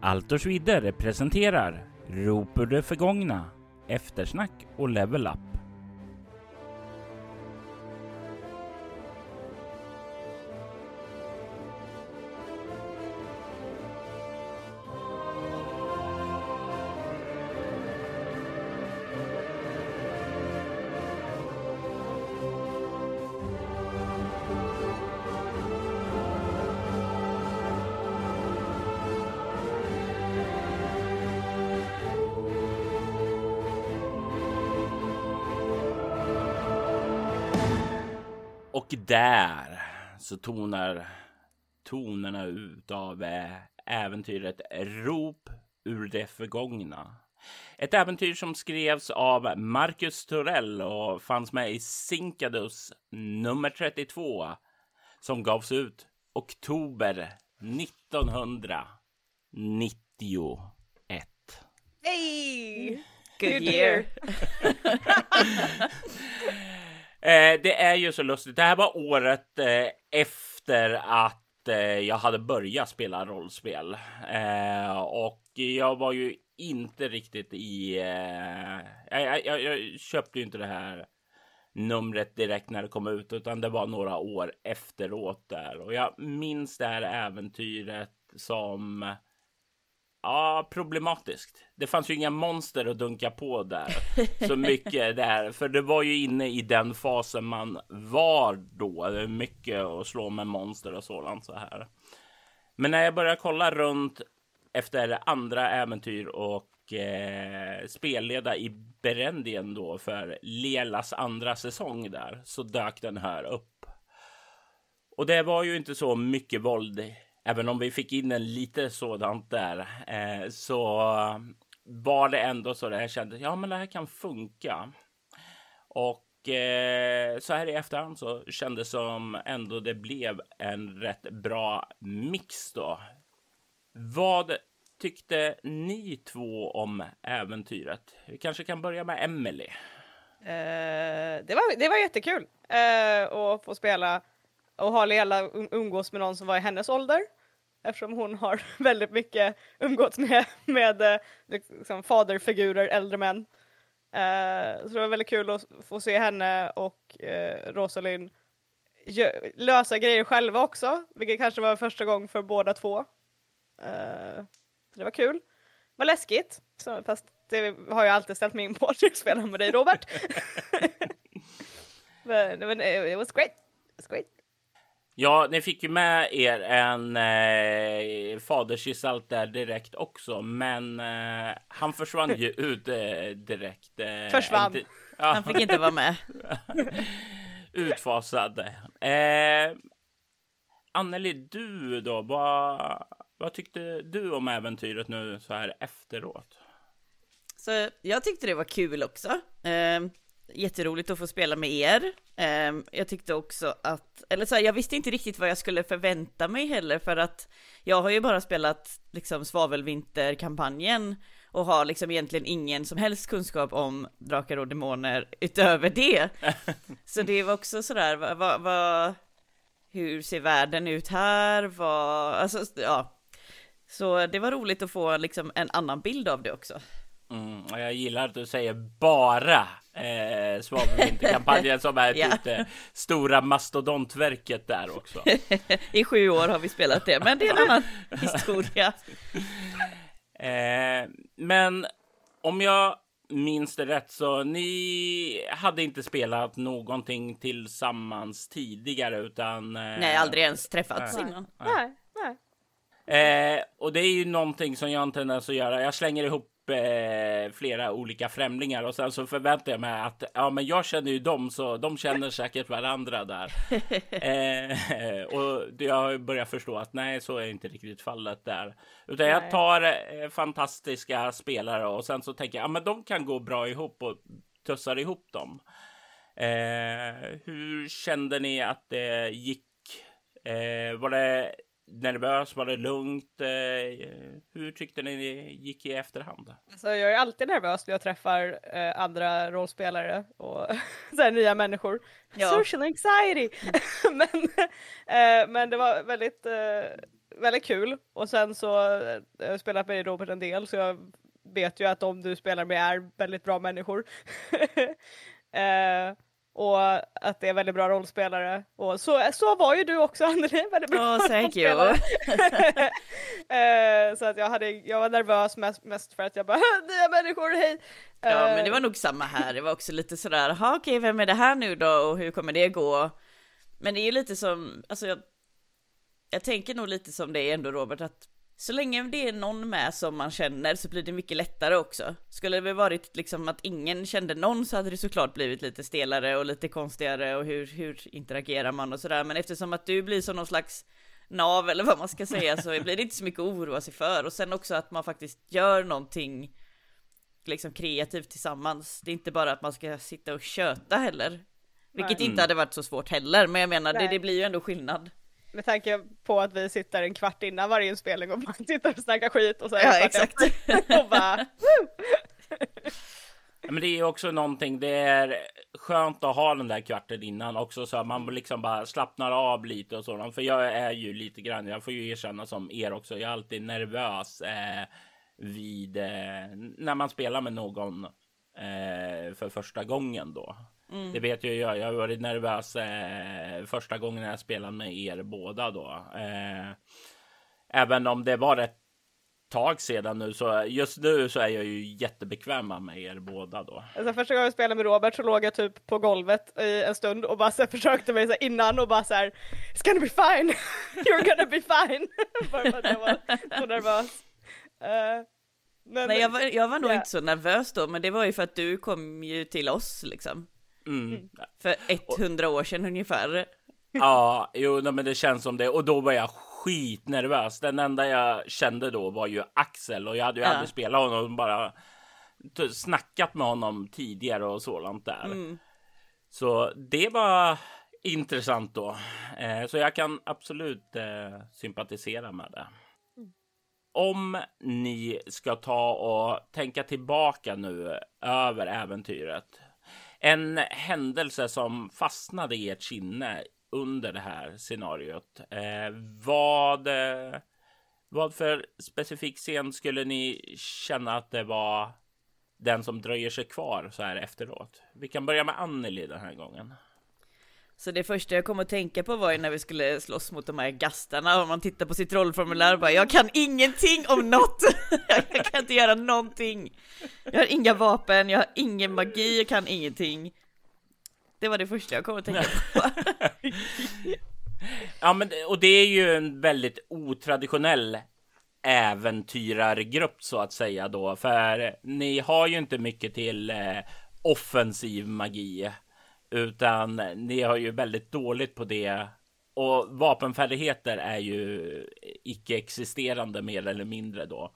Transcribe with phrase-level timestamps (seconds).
[0.00, 3.44] Altos vidare presenterar Rop ur det förgångna,
[3.88, 5.47] Eftersnack och Level Up.
[40.28, 41.08] Så tonar
[41.82, 45.50] tonerna ut av eh, äventyret Rop
[45.84, 47.16] ur det förgångna.
[47.78, 54.48] Ett äventyr som skrevs av Marcus Torell och fanns med i Sinkadus nummer 32
[55.20, 58.86] som gavs ut oktober 1991.
[62.02, 62.88] Hey!
[63.40, 64.04] Good Good year.
[67.20, 68.56] Eh, det är ju så lustigt.
[68.56, 73.96] Det här var året eh, efter att eh, jag hade börjat spela rollspel
[74.32, 77.98] eh, och jag var ju inte riktigt i.
[77.98, 81.06] Eh, jag, jag, jag köpte ju inte det här
[81.72, 86.14] numret direkt när det kom ut, utan det var några år efteråt där och jag
[86.18, 89.14] minns det här äventyret som
[90.22, 91.64] Ja, problematiskt.
[91.74, 93.96] Det fanns ju inga monster att dunka på där
[94.46, 99.26] så mycket där, för det var ju inne i den fasen man var då.
[99.28, 101.86] Mycket att slå med monster och sådant så här.
[102.76, 104.20] Men när jag började kolla runt
[104.72, 108.70] efter andra äventyr och eh, spelleda i
[109.02, 113.86] Berendien då för Lelas andra säsong där så dök den här upp.
[115.16, 117.00] Och det var ju inte så mycket våld
[117.44, 120.98] även om vi fick in en lite sådant där, eh, så
[121.84, 124.92] var det ändå så där jag kände, ja men det här kan funka.
[125.88, 131.88] Och eh, så här i efterhand så kändes som ändå det blev en rätt bra
[131.98, 133.00] mix då.
[133.92, 134.56] Vad
[135.00, 138.14] tyckte ni två om äventyret?
[138.26, 139.72] Vi kanske kan börja med Emelie.
[140.40, 144.22] Eh, det, var, det var jättekul uh, att få spela
[144.78, 147.20] och ha Lela um- umgås med någon som var i hennes ålder.
[147.82, 153.46] Eftersom hon har väldigt mycket umgåtts med, med eh, liksom faderfigurer, äldre män.
[154.12, 158.30] Eh, så det var väldigt kul att få se henne och uh, Rosalind
[159.54, 162.98] lösa grejer själva också, vilket kanske var första gången för båda två.
[163.82, 164.44] Uh,
[164.92, 165.34] så det var kul.
[165.36, 169.46] Det var läskigt, så, fast det har jag alltid ställt mig in på att spela
[169.46, 170.06] med dig Robert.
[172.22, 173.50] men, men it was great.
[173.50, 174.37] It was great.
[175.20, 181.92] Ja, ni fick ju med er en eh, fadersgestalt där direkt också, men eh, han
[181.92, 184.00] försvann ju ut eh, direkt.
[184.00, 184.76] Eh, Försvann.
[184.76, 186.16] Inte, ja, Han fick inte vara med.
[187.72, 188.58] utfasad.
[189.00, 189.76] Eh,
[190.92, 192.22] Anneli, du då?
[192.22, 193.06] Vad,
[193.38, 196.58] vad tyckte du om äventyret nu så här efteråt?
[197.56, 199.40] Så jag tyckte det var kul också.
[200.54, 202.12] Jätteroligt att få spela med er.
[202.36, 205.82] Eh, jag tyckte också att, eller så här, jag visste inte riktigt vad jag skulle
[205.82, 207.48] förvänta mig heller för att
[207.84, 211.16] jag har ju bara spelat liksom svavelvinterkampanjen
[211.50, 216.28] och har liksom egentligen ingen som helst kunskap om drakar och demoner utöver det.
[217.04, 219.14] Så det var också sådär, vad, vad,
[219.92, 221.64] hur ser världen ut här?
[221.64, 223.14] Vad, alltså, ja.
[223.90, 226.80] Så det var roligt att få liksom en annan bild av det också.
[227.30, 232.30] Mm, och jag gillar att du säger bara eh, svavelvinterkampanjen som är Ja.
[232.30, 235.22] typ det stora mastodontverket där också.
[235.92, 237.82] I sju år har vi spelat det, men det är en annan
[238.20, 238.92] historia.
[240.38, 241.86] Eh, men
[242.42, 242.96] om jag
[243.30, 249.76] minns det rätt så ni hade inte spelat någonting tillsammans tidigare utan.
[249.76, 251.26] Eh, Nej, aldrig ens träffats Nej.
[251.28, 251.46] innan.
[251.64, 251.94] Nej,
[252.24, 252.36] nej.
[253.56, 255.82] Eh, och det är ju någonting som jag har en tendens att göra.
[255.82, 260.50] Jag slänger ihop eh, flera olika främlingar och sen så förväntar jag mig att ja,
[260.50, 263.52] men jag känner ju dem så de känner säkert varandra där.
[264.10, 268.74] eh, och jag har börjat förstå att nej, så är inte riktigt fallet där,
[269.06, 269.50] utan jag Nej.
[269.50, 273.68] tar eh, fantastiska spelare och sen så tänker jag ja, men de kan gå bra
[273.68, 274.16] ihop och
[274.66, 275.60] tussar ihop dem.
[276.36, 279.64] Eh, hur kände ni att det gick?
[280.44, 281.54] Eh, var det
[281.90, 282.56] nervös?
[282.56, 283.40] Var det lugnt?
[283.40, 284.08] Eh,
[284.54, 286.54] hur tyckte ni det gick i efterhand?
[286.70, 290.66] Alltså, jag är alltid nervös när jag träffar eh, andra rollspelare och
[291.16, 292.00] så här, nya människor.
[292.34, 292.48] Ja.
[292.48, 293.48] Social anxiety!
[294.12, 294.44] men,
[295.06, 299.88] eh, men det var väldigt, eh, väldigt kul och sen så eh, jag har spelat
[299.88, 301.12] med Robert en del så jag
[301.54, 304.04] vet ju att de du spelar med är väldigt bra människor.
[306.58, 306.80] eh, och
[307.26, 308.64] att det är väldigt bra rollspelare.
[308.76, 311.88] Och så, så var ju du också Anneli, väldigt bra oh, thank you.
[313.48, 316.56] eh, så att jag, hade, jag var nervös mest, mest för att jag bara
[316.88, 317.78] nya människor, hej!
[318.20, 321.20] Ja men det var nog samma här, det var också lite sådär, jaha okej vem
[321.20, 323.10] är det här nu då och hur kommer det gå?
[323.78, 325.18] Men det är ju lite som, alltså jag,
[326.30, 328.28] jag tänker nog lite som det är ändå Robert, att
[328.60, 332.14] så länge det är någon med som man känner så blir det mycket lättare också.
[332.28, 336.36] Skulle det varit liksom att ingen kände någon så hade det såklart blivit lite stelare
[336.36, 339.24] och lite konstigare och hur, hur interagerar man och sådär.
[339.24, 340.84] Men eftersom att du blir som någon slags
[341.28, 343.94] nav eller vad man ska säga så blir det inte så mycket att oroa sig
[343.94, 344.24] för.
[344.24, 346.54] Och sen också att man faktiskt gör någonting
[347.44, 349.00] liksom kreativt tillsammans.
[349.00, 351.44] Det är inte bara att man ska sitta och köta heller.
[351.92, 352.28] Vilket Nej.
[352.28, 355.10] inte hade varit så svårt heller, men jag menar det, det blir ju ändå skillnad
[355.52, 358.98] med tanke på att vi sitter en kvart innan varje inspelning och bara sitter och
[358.98, 360.42] snackar skit och så ja, exakt.
[361.00, 361.46] och bara
[363.70, 365.36] Men det är också någonting, det är
[365.78, 369.64] skönt att ha den där kvarten innan också så att man liksom bara slappnar av
[369.64, 370.34] lite och sådant.
[370.34, 373.32] För jag är ju lite grann, jag får ju erkänna som er också, jag är
[373.32, 374.84] alltid nervös eh,
[375.36, 376.48] vid eh,
[376.78, 380.56] när man spelar med någon eh, för första gången då.
[380.92, 381.12] Mm.
[381.12, 381.78] Det vet ju jag.
[381.78, 386.06] Jag har varit nervös eh, första gången jag spelade med er båda då.
[386.14, 386.70] Eh,
[387.68, 388.76] även om det var ett
[389.48, 393.84] tag sedan nu så just nu så är jag ju jättebekväm med er båda då.
[393.96, 396.94] Alltså första gången jag spelade med Robert så låg jag typ på golvet i en
[396.94, 399.32] stund och bara så försökte mig så innan och bara så här
[399.74, 400.52] It's gonna be fine!
[401.04, 402.08] You're gonna be fine!
[402.52, 403.18] Bara för att jag var
[403.58, 404.22] så nervös.
[404.82, 405.26] Uh,
[405.84, 406.96] men, Nej jag var, jag var nog yeah.
[406.96, 410.02] inte så nervös då men det var ju för att du kom ju till oss
[410.06, 410.46] liksom.
[410.88, 411.06] Mm.
[411.06, 411.28] mm.
[411.62, 411.74] För
[412.18, 413.46] 100 år sedan ungefär.
[413.92, 415.68] Ja, jo, men det känns som det.
[415.68, 417.60] Och då var jag skitnervös.
[417.60, 420.52] Den enda jag kände då var ju Axel och jag hade ju ja.
[420.52, 421.72] aldrig spelat honom, bara
[422.70, 425.24] snackat med honom tidigare och sådant där.
[425.24, 425.58] Mm.
[426.30, 427.58] Så det var
[428.02, 428.96] intressant då.
[429.38, 432.66] Eh, så jag kan absolut eh, sympatisera med det.
[433.16, 433.32] Mm.
[433.92, 439.60] Om ni ska ta och tänka tillbaka nu över äventyret.
[440.20, 445.40] En händelse som fastnade i ert sinne under det här scenariot.
[445.50, 445.90] Eh,
[446.24, 447.40] vad, eh,
[448.08, 451.92] vad för specifik scen skulle ni känna att det var
[452.56, 454.82] den som dröjer sig kvar så här efteråt?
[454.94, 456.74] Vi kan börja med Anneli den här gången.
[457.80, 460.46] Så det första jag kom att tänka på var ju när vi skulle slåss mot
[460.46, 464.30] de här gastarna och man tittar på sitt rollformulär och bara jag kan ingenting om
[464.30, 464.62] något!
[465.08, 466.76] jag kan inte göra någonting!
[467.24, 470.32] Jag har inga vapen, jag har ingen magi, jag kan ingenting.
[471.38, 472.80] Det var det första jag kom att tänka på.
[475.00, 477.98] ja, men och det är ju en väldigt otraditionell
[478.62, 483.78] äventyrargrupp så att säga då, för ni har ju inte mycket till eh,
[484.22, 485.70] offensiv magi
[486.30, 489.08] utan ni har ju väldigt dåligt på det.
[489.54, 491.86] Och vapenfärdigheter är ju
[492.24, 494.54] icke-existerande mer eller mindre då.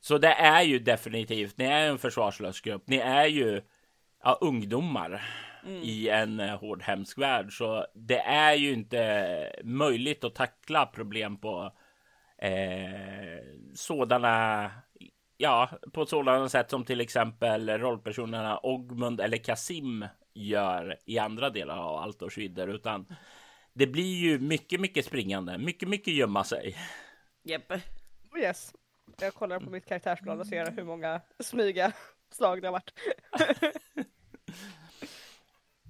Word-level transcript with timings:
Så 0.00 0.18
det 0.18 0.32
är 0.32 0.62
ju 0.62 0.78
definitivt, 0.78 1.58
ni 1.58 1.64
är 1.64 1.88
en 1.88 1.98
försvarslös 1.98 2.60
grupp. 2.60 2.82
Ni 2.86 2.96
är 2.96 3.26
ju 3.26 3.62
ja, 4.24 4.38
ungdomar 4.40 5.22
mm. 5.66 5.82
i 5.82 6.08
en 6.08 6.40
eh, 6.40 6.58
hård 6.58 6.82
hemsk 6.82 7.18
värld. 7.18 7.52
Så 7.52 7.86
det 7.94 8.18
är 8.18 8.54
ju 8.54 8.72
inte 8.72 9.52
möjligt 9.64 10.24
att 10.24 10.34
tackla 10.34 10.86
problem 10.86 11.36
på 11.36 11.72
eh, 12.38 13.38
sådana 13.74 14.70
ja, 15.36 15.68
på 15.92 16.06
sådana 16.06 16.48
sätt 16.48 16.70
som 16.70 16.84
till 16.84 17.00
exempel 17.00 17.68
rollpersonerna 17.70 18.60
Ogmund 18.62 19.20
eller 19.20 19.36
Kasim 19.36 20.06
gör 20.34 20.98
i 21.06 21.18
andra 21.18 21.50
delar 21.50 21.78
av 21.78 21.96
Altors 21.96 22.38
vidder, 22.38 22.68
utan 22.68 23.06
det 23.72 23.86
blir 23.86 24.16
ju 24.16 24.38
mycket, 24.38 24.80
mycket 24.80 25.04
springande, 25.04 25.58
mycket, 25.58 25.88
mycket 25.88 26.14
gömma 26.14 26.44
sig. 26.44 26.76
Japp. 27.42 27.70
Yep. 27.70 27.82
Yes. 28.38 28.74
Jag 29.20 29.34
kollar 29.34 29.60
på 29.60 29.70
mitt 29.70 29.86
karaktärsblad 29.86 30.40
och 30.40 30.46
ser 30.46 30.70
hur 30.70 30.84
många 30.84 31.20
smyga 31.38 31.92
slag 32.30 32.62
det 32.62 32.68
har 32.68 32.72
varit. 32.72 32.92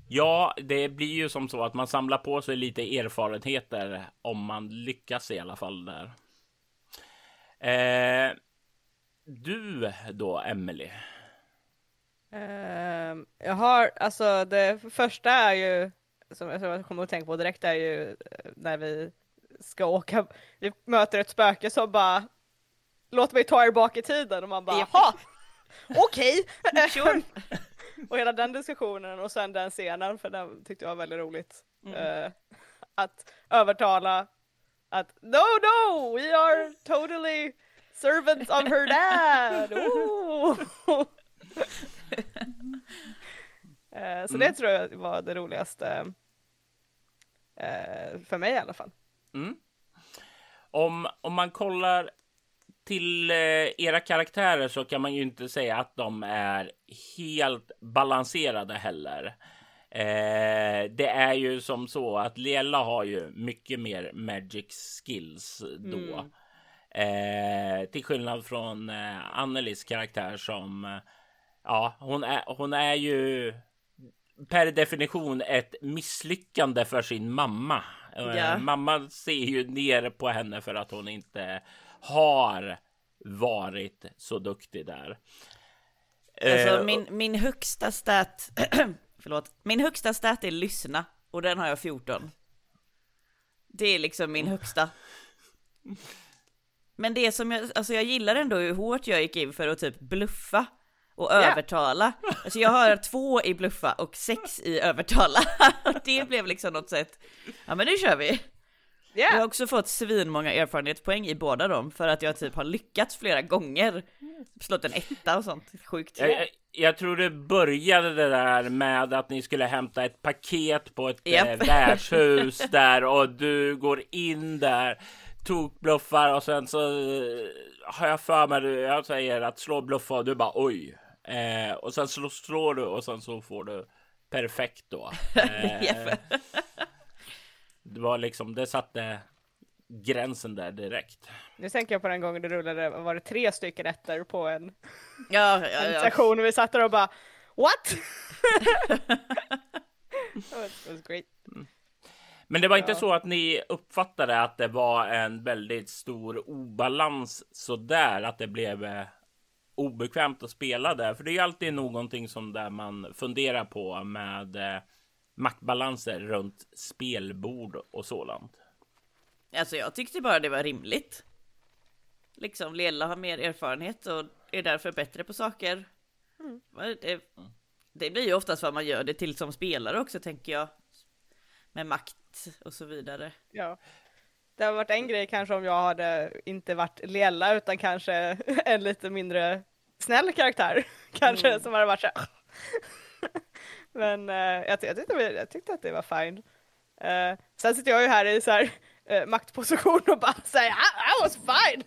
ja, 0.09 0.55
det 0.57 0.89
blir 0.89 1.15
ju 1.15 1.29
som 1.29 1.49
så 1.49 1.65
att 1.65 1.75
man 1.75 1.87
samlar 1.87 2.19
på 2.19 2.43
sig 2.43 2.57
lite 2.57 2.99
erfarenheter 2.99 4.05
om 4.23 4.45
man 4.45 4.85
lyckas 4.85 5.31
i 5.31 5.39
alla 5.39 5.57
fall 5.57 5.85
där. 5.85 6.13
Eh, 7.61 8.33
du 9.25 9.93
då, 10.13 10.39
Emelie? 10.41 10.93
Uh, 12.35 13.25
jag 13.39 13.55
har, 13.55 13.91
alltså 13.97 14.45
det 14.45 14.81
första 14.93 15.31
är 15.31 15.53
ju, 15.55 15.91
som 16.31 16.49
jag 16.49 16.87
kommer 16.87 17.03
att 17.03 17.11
tänka 17.11 17.27
på 17.27 17.37
direkt 17.37 17.65
är 17.65 17.75
ju 17.75 18.11
eh, 18.11 18.51
när 18.57 18.77
vi 18.77 19.13
ska 19.61 19.87
åka, 19.87 20.27
vi 20.59 20.73
möter 20.85 21.19
ett 21.19 21.31
spöke 21.31 21.71
som 21.71 21.93
bara 21.93 22.29
Låt 23.15 23.33
mig 23.33 23.45
ta 23.45 23.65
er 23.65 23.71
bak 23.71 23.97
i 23.97 24.03
tiden 24.03 24.43
och 24.43 24.49
man 24.49 24.65
bara 24.65 24.79
jaha, 24.79 25.15
okej! 25.97 26.45
Okay. 26.87 27.23
och 28.11 28.19
hela 28.19 28.33
den 28.33 28.53
diskussionen 28.53 29.21
och 29.21 29.33
sen 29.33 29.53
den 29.53 29.71
scenen, 29.71 30.19
för 30.19 30.31
den 30.31 30.65
tyckte 30.65 30.85
jag 30.85 30.91
var 30.91 30.97
väldigt 30.97 31.19
roligt. 31.19 31.65
Mm. 31.87 32.25
Uh, 32.25 32.31
att 32.95 33.33
övertala 33.51 34.27
att 34.89 35.15
no 35.23 35.61
no, 35.63 36.19
we 36.19 36.37
are 36.37 36.73
totally 36.85 37.53
servants 37.95 38.51
of 38.51 38.69
her 38.69 38.87
dad! 38.87 39.73
Eh, 43.95 44.27
så 44.27 44.35
mm. 44.35 44.41
det 44.41 44.53
tror 44.53 44.71
jag 44.71 44.89
var 44.89 45.23
det 45.23 45.35
roligaste 45.35 46.13
eh, 47.57 48.21
för 48.21 48.39
mig 48.39 48.53
i 48.53 48.59
alla 48.59 48.73
fall. 48.73 48.91
Mm. 49.35 49.57
Om, 50.71 51.07
om 51.21 51.33
man 51.35 51.51
kollar 51.51 52.11
till 52.85 53.31
eh, 53.31 53.37
era 53.79 54.01
karaktärer 54.01 54.69
så 54.69 54.85
kan 54.85 55.01
man 55.01 55.15
ju 55.15 55.23
inte 55.23 55.49
säga 55.49 55.77
att 55.77 55.97
de 55.97 56.23
är 56.23 56.71
helt 57.17 57.71
balanserade 57.81 58.75
heller. 58.75 59.37
Eh, 59.91 60.91
det 60.91 61.09
är 61.09 61.35
ju 61.35 61.61
som 61.61 61.89
så 61.89 62.19
att 62.19 62.39
Lela 62.39 62.79
har 62.79 63.05
ju 63.05 63.31
mycket 63.35 63.81
mer 63.81 64.11
magic 64.15 65.03
skills 65.05 65.63
då. 65.79 65.99
Mm. 65.99 66.31
Eh, 66.95 67.85
till 67.85 68.05
skillnad 68.05 68.45
från 68.45 68.91
eh, 68.91 69.39
Annelies 69.39 69.85
karaktär 69.85 70.37
som 70.37 71.01
ja, 71.65 71.97
hon 71.99 72.25
är, 72.25 72.45
hon 72.47 72.73
är 72.73 72.95
ju 72.95 73.55
per 74.49 74.73
definition 74.73 75.41
ett 75.41 75.75
misslyckande 75.83 76.85
för 76.85 77.03
sin 77.03 77.33
mamma. 77.33 77.85
Eh, 78.17 78.37
ja. 78.37 78.59
Mamma 78.59 79.11
ser 79.11 79.33
ju 79.33 79.69
ner 79.69 80.11
på 80.11 80.29
henne 80.29 80.61
för 80.61 80.75
att 80.75 80.91
hon 80.91 81.09
inte 81.09 81.63
har 82.01 82.79
varit 83.25 84.05
så 84.17 84.39
duktig 84.39 84.87
där. 84.87 85.19
Alltså 86.43 86.79
eh, 86.79 86.85
min, 86.85 87.07
min 87.11 87.35
högsta 87.35 87.93
stat, 87.93 88.51
förlåt, 89.19 89.55
min 89.63 89.81
högsta 89.81 90.15
stat 90.15 90.45
är 90.45 90.51
lyssna 90.51 91.05
och 91.31 91.43
den 91.43 91.59
har 91.59 91.69
jag 91.69 91.79
14. 91.79 92.31
Det 93.69 93.87
är 93.87 93.99
liksom 93.99 94.33
min 94.33 94.47
högsta. 94.47 94.91
Men 96.97 97.15
det 97.15 97.33
som 97.33 97.51
jag, 97.51 97.71
alltså 97.75 97.95
jag 97.95 98.05
gillar 98.05 98.37
ändå 98.37 98.57
hur 98.57 98.75
hårt 98.75 99.07
jag 99.07 99.23
gick 99.23 99.37
in 99.37 99.53
för 99.53 99.69
att 99.69 99.79
typ 99.79 100.01
bluffa 100.01 100.67
och 101.15 101.31
yeah. 101.31 101.53
övertala. 101.53 102.13
Alltså 102.45 102.59
jag 102.59 102.71
har 102.71 102.97
två 102.97 103.43
i 103.43 103.55
bluffa 103.55 103.93
och 103.93 104.17
sex 104.17 104.61
i 104.61 104.81
övertala. 104.81 105.41
det 106.05 106.29
blev 106.29 106.47
liksom 106.47 106.73
något 106.73 106.91
sätt, 106.91 107.19
ja 107.67 107.75
men 107.75 107.87
nu 107.87 107.97
kör 107.97 108.17
vi. 108.17 108.41
Yeah. 109.15 109.33
Jag 109.33 109.41
har 109.41 109.47
också 109.47 109.67
fått 109.67 109.89
svinmånga 109.89 110.53
erfarenhetspoäng 110.53 111.27
i 111.27 111.35
båda 111.35 111.69
dem 111.69 111.91
för 111.91 112.09
att 112.09 112.23
jag 112.23 112.37
typ 112.37 112.55
har 112.55 112.65
lyckats 112.65 113.17
flera 113.17 113.43
gånger. 113.43 114.03
Slått 114.61 114.85
en 114.85 114.93
etta 114.95 115.39
och 115.39 115.45
sånt, 115.45 115.73
sjukt. 115.85 116.21
Jag, 116.21 116.47
jag 116.73 116.97
tror 116.97 117.17
det 117.17 117.31
började 117.31 118.15
det 118.15 118.29
där 118.29 118.69
med 118.69 119.13
att 119.13 119.31
ni 119.31 119.43
skulle 119.43 119.65
hämta 119.65 120.05
ett 120.05 120.23
paket 120.23 120.95
på 120.95 121.09
ett 121.09 121.29
yep. 121.29 121.61
eh, 121.63 121.67
värdshus 121.67 122.59
där 122.71 123.05
och 123.05 123.29
du 123.29 123.77
går 123.77 124.03
in 124.11 124.59
där 124.59 124.99
tokbluffar 125.45 126.35
och 126.35 126.43
sen 126.43 126.67
så 126.67 126.79
eh, 126.79 127.47
har 127.85 128.09
jag 128.09 128.21
för 128.21 128.47
mig, 128.47 128.73
jag 128.73 129.07
säger 129.07 129.41
att 129.41 129.59
slå 129.59 129.81
bluffa 129.81 130.15
och 130.15 130.25
du 130.25 130.35
bara 130.35 130.53
oj. 130.55 130.99
Eh, 131.25 131.75
och 131.75 131.95
sen 131.95 132.09
slår, 132.09 132.29
slår 132.29 132.75
du 132.75 132.83
och 132.83 133.05
sen 133.05 133.21
så 133.21 133.43
får 133.43 133.65
du 133.65 133.87
perfekt 134.31 134.85
då. 134.89 135.11
Eh, 135.35 136.15
det 137.83 138.01
var 138.01 138.19
liksom, 138.19 138.55
det 138.55 138.67
satte 138.67 139.19
gränsen 139.89 140.55
där 140.55 140.73
direkt. 140.73 141.29
Nu 141.57 141.69
tänker 141.69 141.95
jag 141.95 142.03
på 142.03 142.09
den 142.09 142.21
gången 142.21 142.43
du 142.43 142.49
rullade, 142.49 142.91
var 142.91 143.15
det 143.15 143.21
tre 143.21 143.53
stycken 143.53 143.87
ettor 143.87 144.25
på 144.25 144.49
en, 144.49 144.75
ja, 145.31 145.69
ja, 145.69 145.81
en 145.81 146.01
session 146.01 146.39
och 146.39 146.45
vi 146.45 146.53
satt 146.53 146.73
där 146.73 146.85
och 146.85 146.91
bara 146.91 147.11
What? 147.57 147.97
that 150.51 150.89
was 150.89 151.03
great. 151.03 151.25
Mm. 151.55 151.67
Men 152.47 152.61
det 152.61 152.69
var 152.69 152.77
inte 152.77 152.95
så 152.95 153.13
att 153.13 153.25
ni 153.25 153.63
uppfattade 153.69 154.41
att 154.41 154.59
det 154.59 154.69
var 154.69 155.07
en 155.07 155.45
väldigt 155.45 155.89
stor 155.89 156.51
obalans 156.51 157.45
så 157.53 157.77
där 157.77 158.23
att 158.23 158.39
det 158.39 158.47
blev 158.47 158.85
eh, 158.85 159.05
obekvämt 159.83 160.43
att 160.43 160.51
spela 160.51 160.95
där. 160.95 161.15
För 161.15 161.25
det 161.25 161.37
är 161.37 161.43
alltid 161.43 161.75
någonting 161.75 162.29
som 162.29 162.53
där 162.53 162.71
man 162.71 163.15
funderar 163.15 163.65
på 163.65 164.05
med 164.05 164.57
eh, 164.57 164.83
maktbalanser 165.35 166.21
runt 166.21 166.67
spelbord 166.77 167.77
och 167.91 168.07
sådant. 168.07 168.57
Alltså 169.57 169.77
jag 169.77 169.95
tyckte 169.95 170.21
bara 170.21 170.41
det 170.41 170.49
var 170.49 170.63
rimligt. 170.63 171.25
Liksom 172.37 172.75
Lela 172.75 173.07
har 173.07 173.17
mer 173.17 173.39
erfarenhet 173.39 174.07
och 174.07 174.25
är 174.53 174.63
därför 174.63 174.93
bättre 174.93 175.25
på 175.25 175.33
saker. 175.33 175.89
Mm. 176.41 176.61
Det, 177.01 177.21
det, 177.93 178.11
blir 178.11 178.27
ju 178.27 178.35
oftast 178.35 178.63
vad 178.63 178.75
man 178.75 178.87
gör 178.87 179.05
det 179.05 179.15
till 179.15 179.37
som 179.37 179.53
spelare 179.53 180.01
också 180.01 180.21
tänker 180.21 180.53
jag. 180.53 180.69
Med 181.73 181.87
makt 181.87 182.49
och 182.65 182.75
så 182.75 182.85
vidare. 182.85 183.33
Ja. 183.51 183.79
Det 184.57 184.65
har 184.65 184.73
varit 184.73 184.91
en 184.91 185.09
grej 185.09 185.27
kanske 185.27 185.55
om 185.55 185.65
jag 185.65 185.83
hade 185.83 186.41
inte 186.45 186.75
varit 186.75 187.01
Lela 187.05 187.55
utan 187.55 187.79
kanske 187.79 188.15
en 188.65 188.83
lite 188.83 189.11
mindre 189.11 189.63
snäll 190.03 190.33
karaktär. 190.33 190.85
Kanske 191.13 191.49
mm. 191.49 191.61
som 191.61 191.73
hade 191.73 191.87
varit 191.87 192.01
så 192.01 192.09
Men 193.93 194.29
uh, 194.29 194.37
jag, 194.37 194.79
jag, 194.83 194.97
tyckte, 194.97 195.15
jag 195.15 195.51
tyckte 195.51 195.73
att 195.73 195.83
det 195.83 195.93
var 195.93 196.03
fine. 196.03 196.37
Uh, 197.05 197.39
sen 197.57 197.75
sitter 197.75 197.91
jag 197.91 198.03
ju 198.03 198.09
här 198.09 198.25
i 198.25 198.41
så 198.41 198.51
här, 198.51 198.71
uh, 199.11 199.27
maktposition 199.27 200.01
och 200.07 200.19
bara 200.19 200.35
säger 200.45 200.71
I, 200.71 200.73
I 200.73 201.23
was 201.23 201.37
fine! 201.37 201.83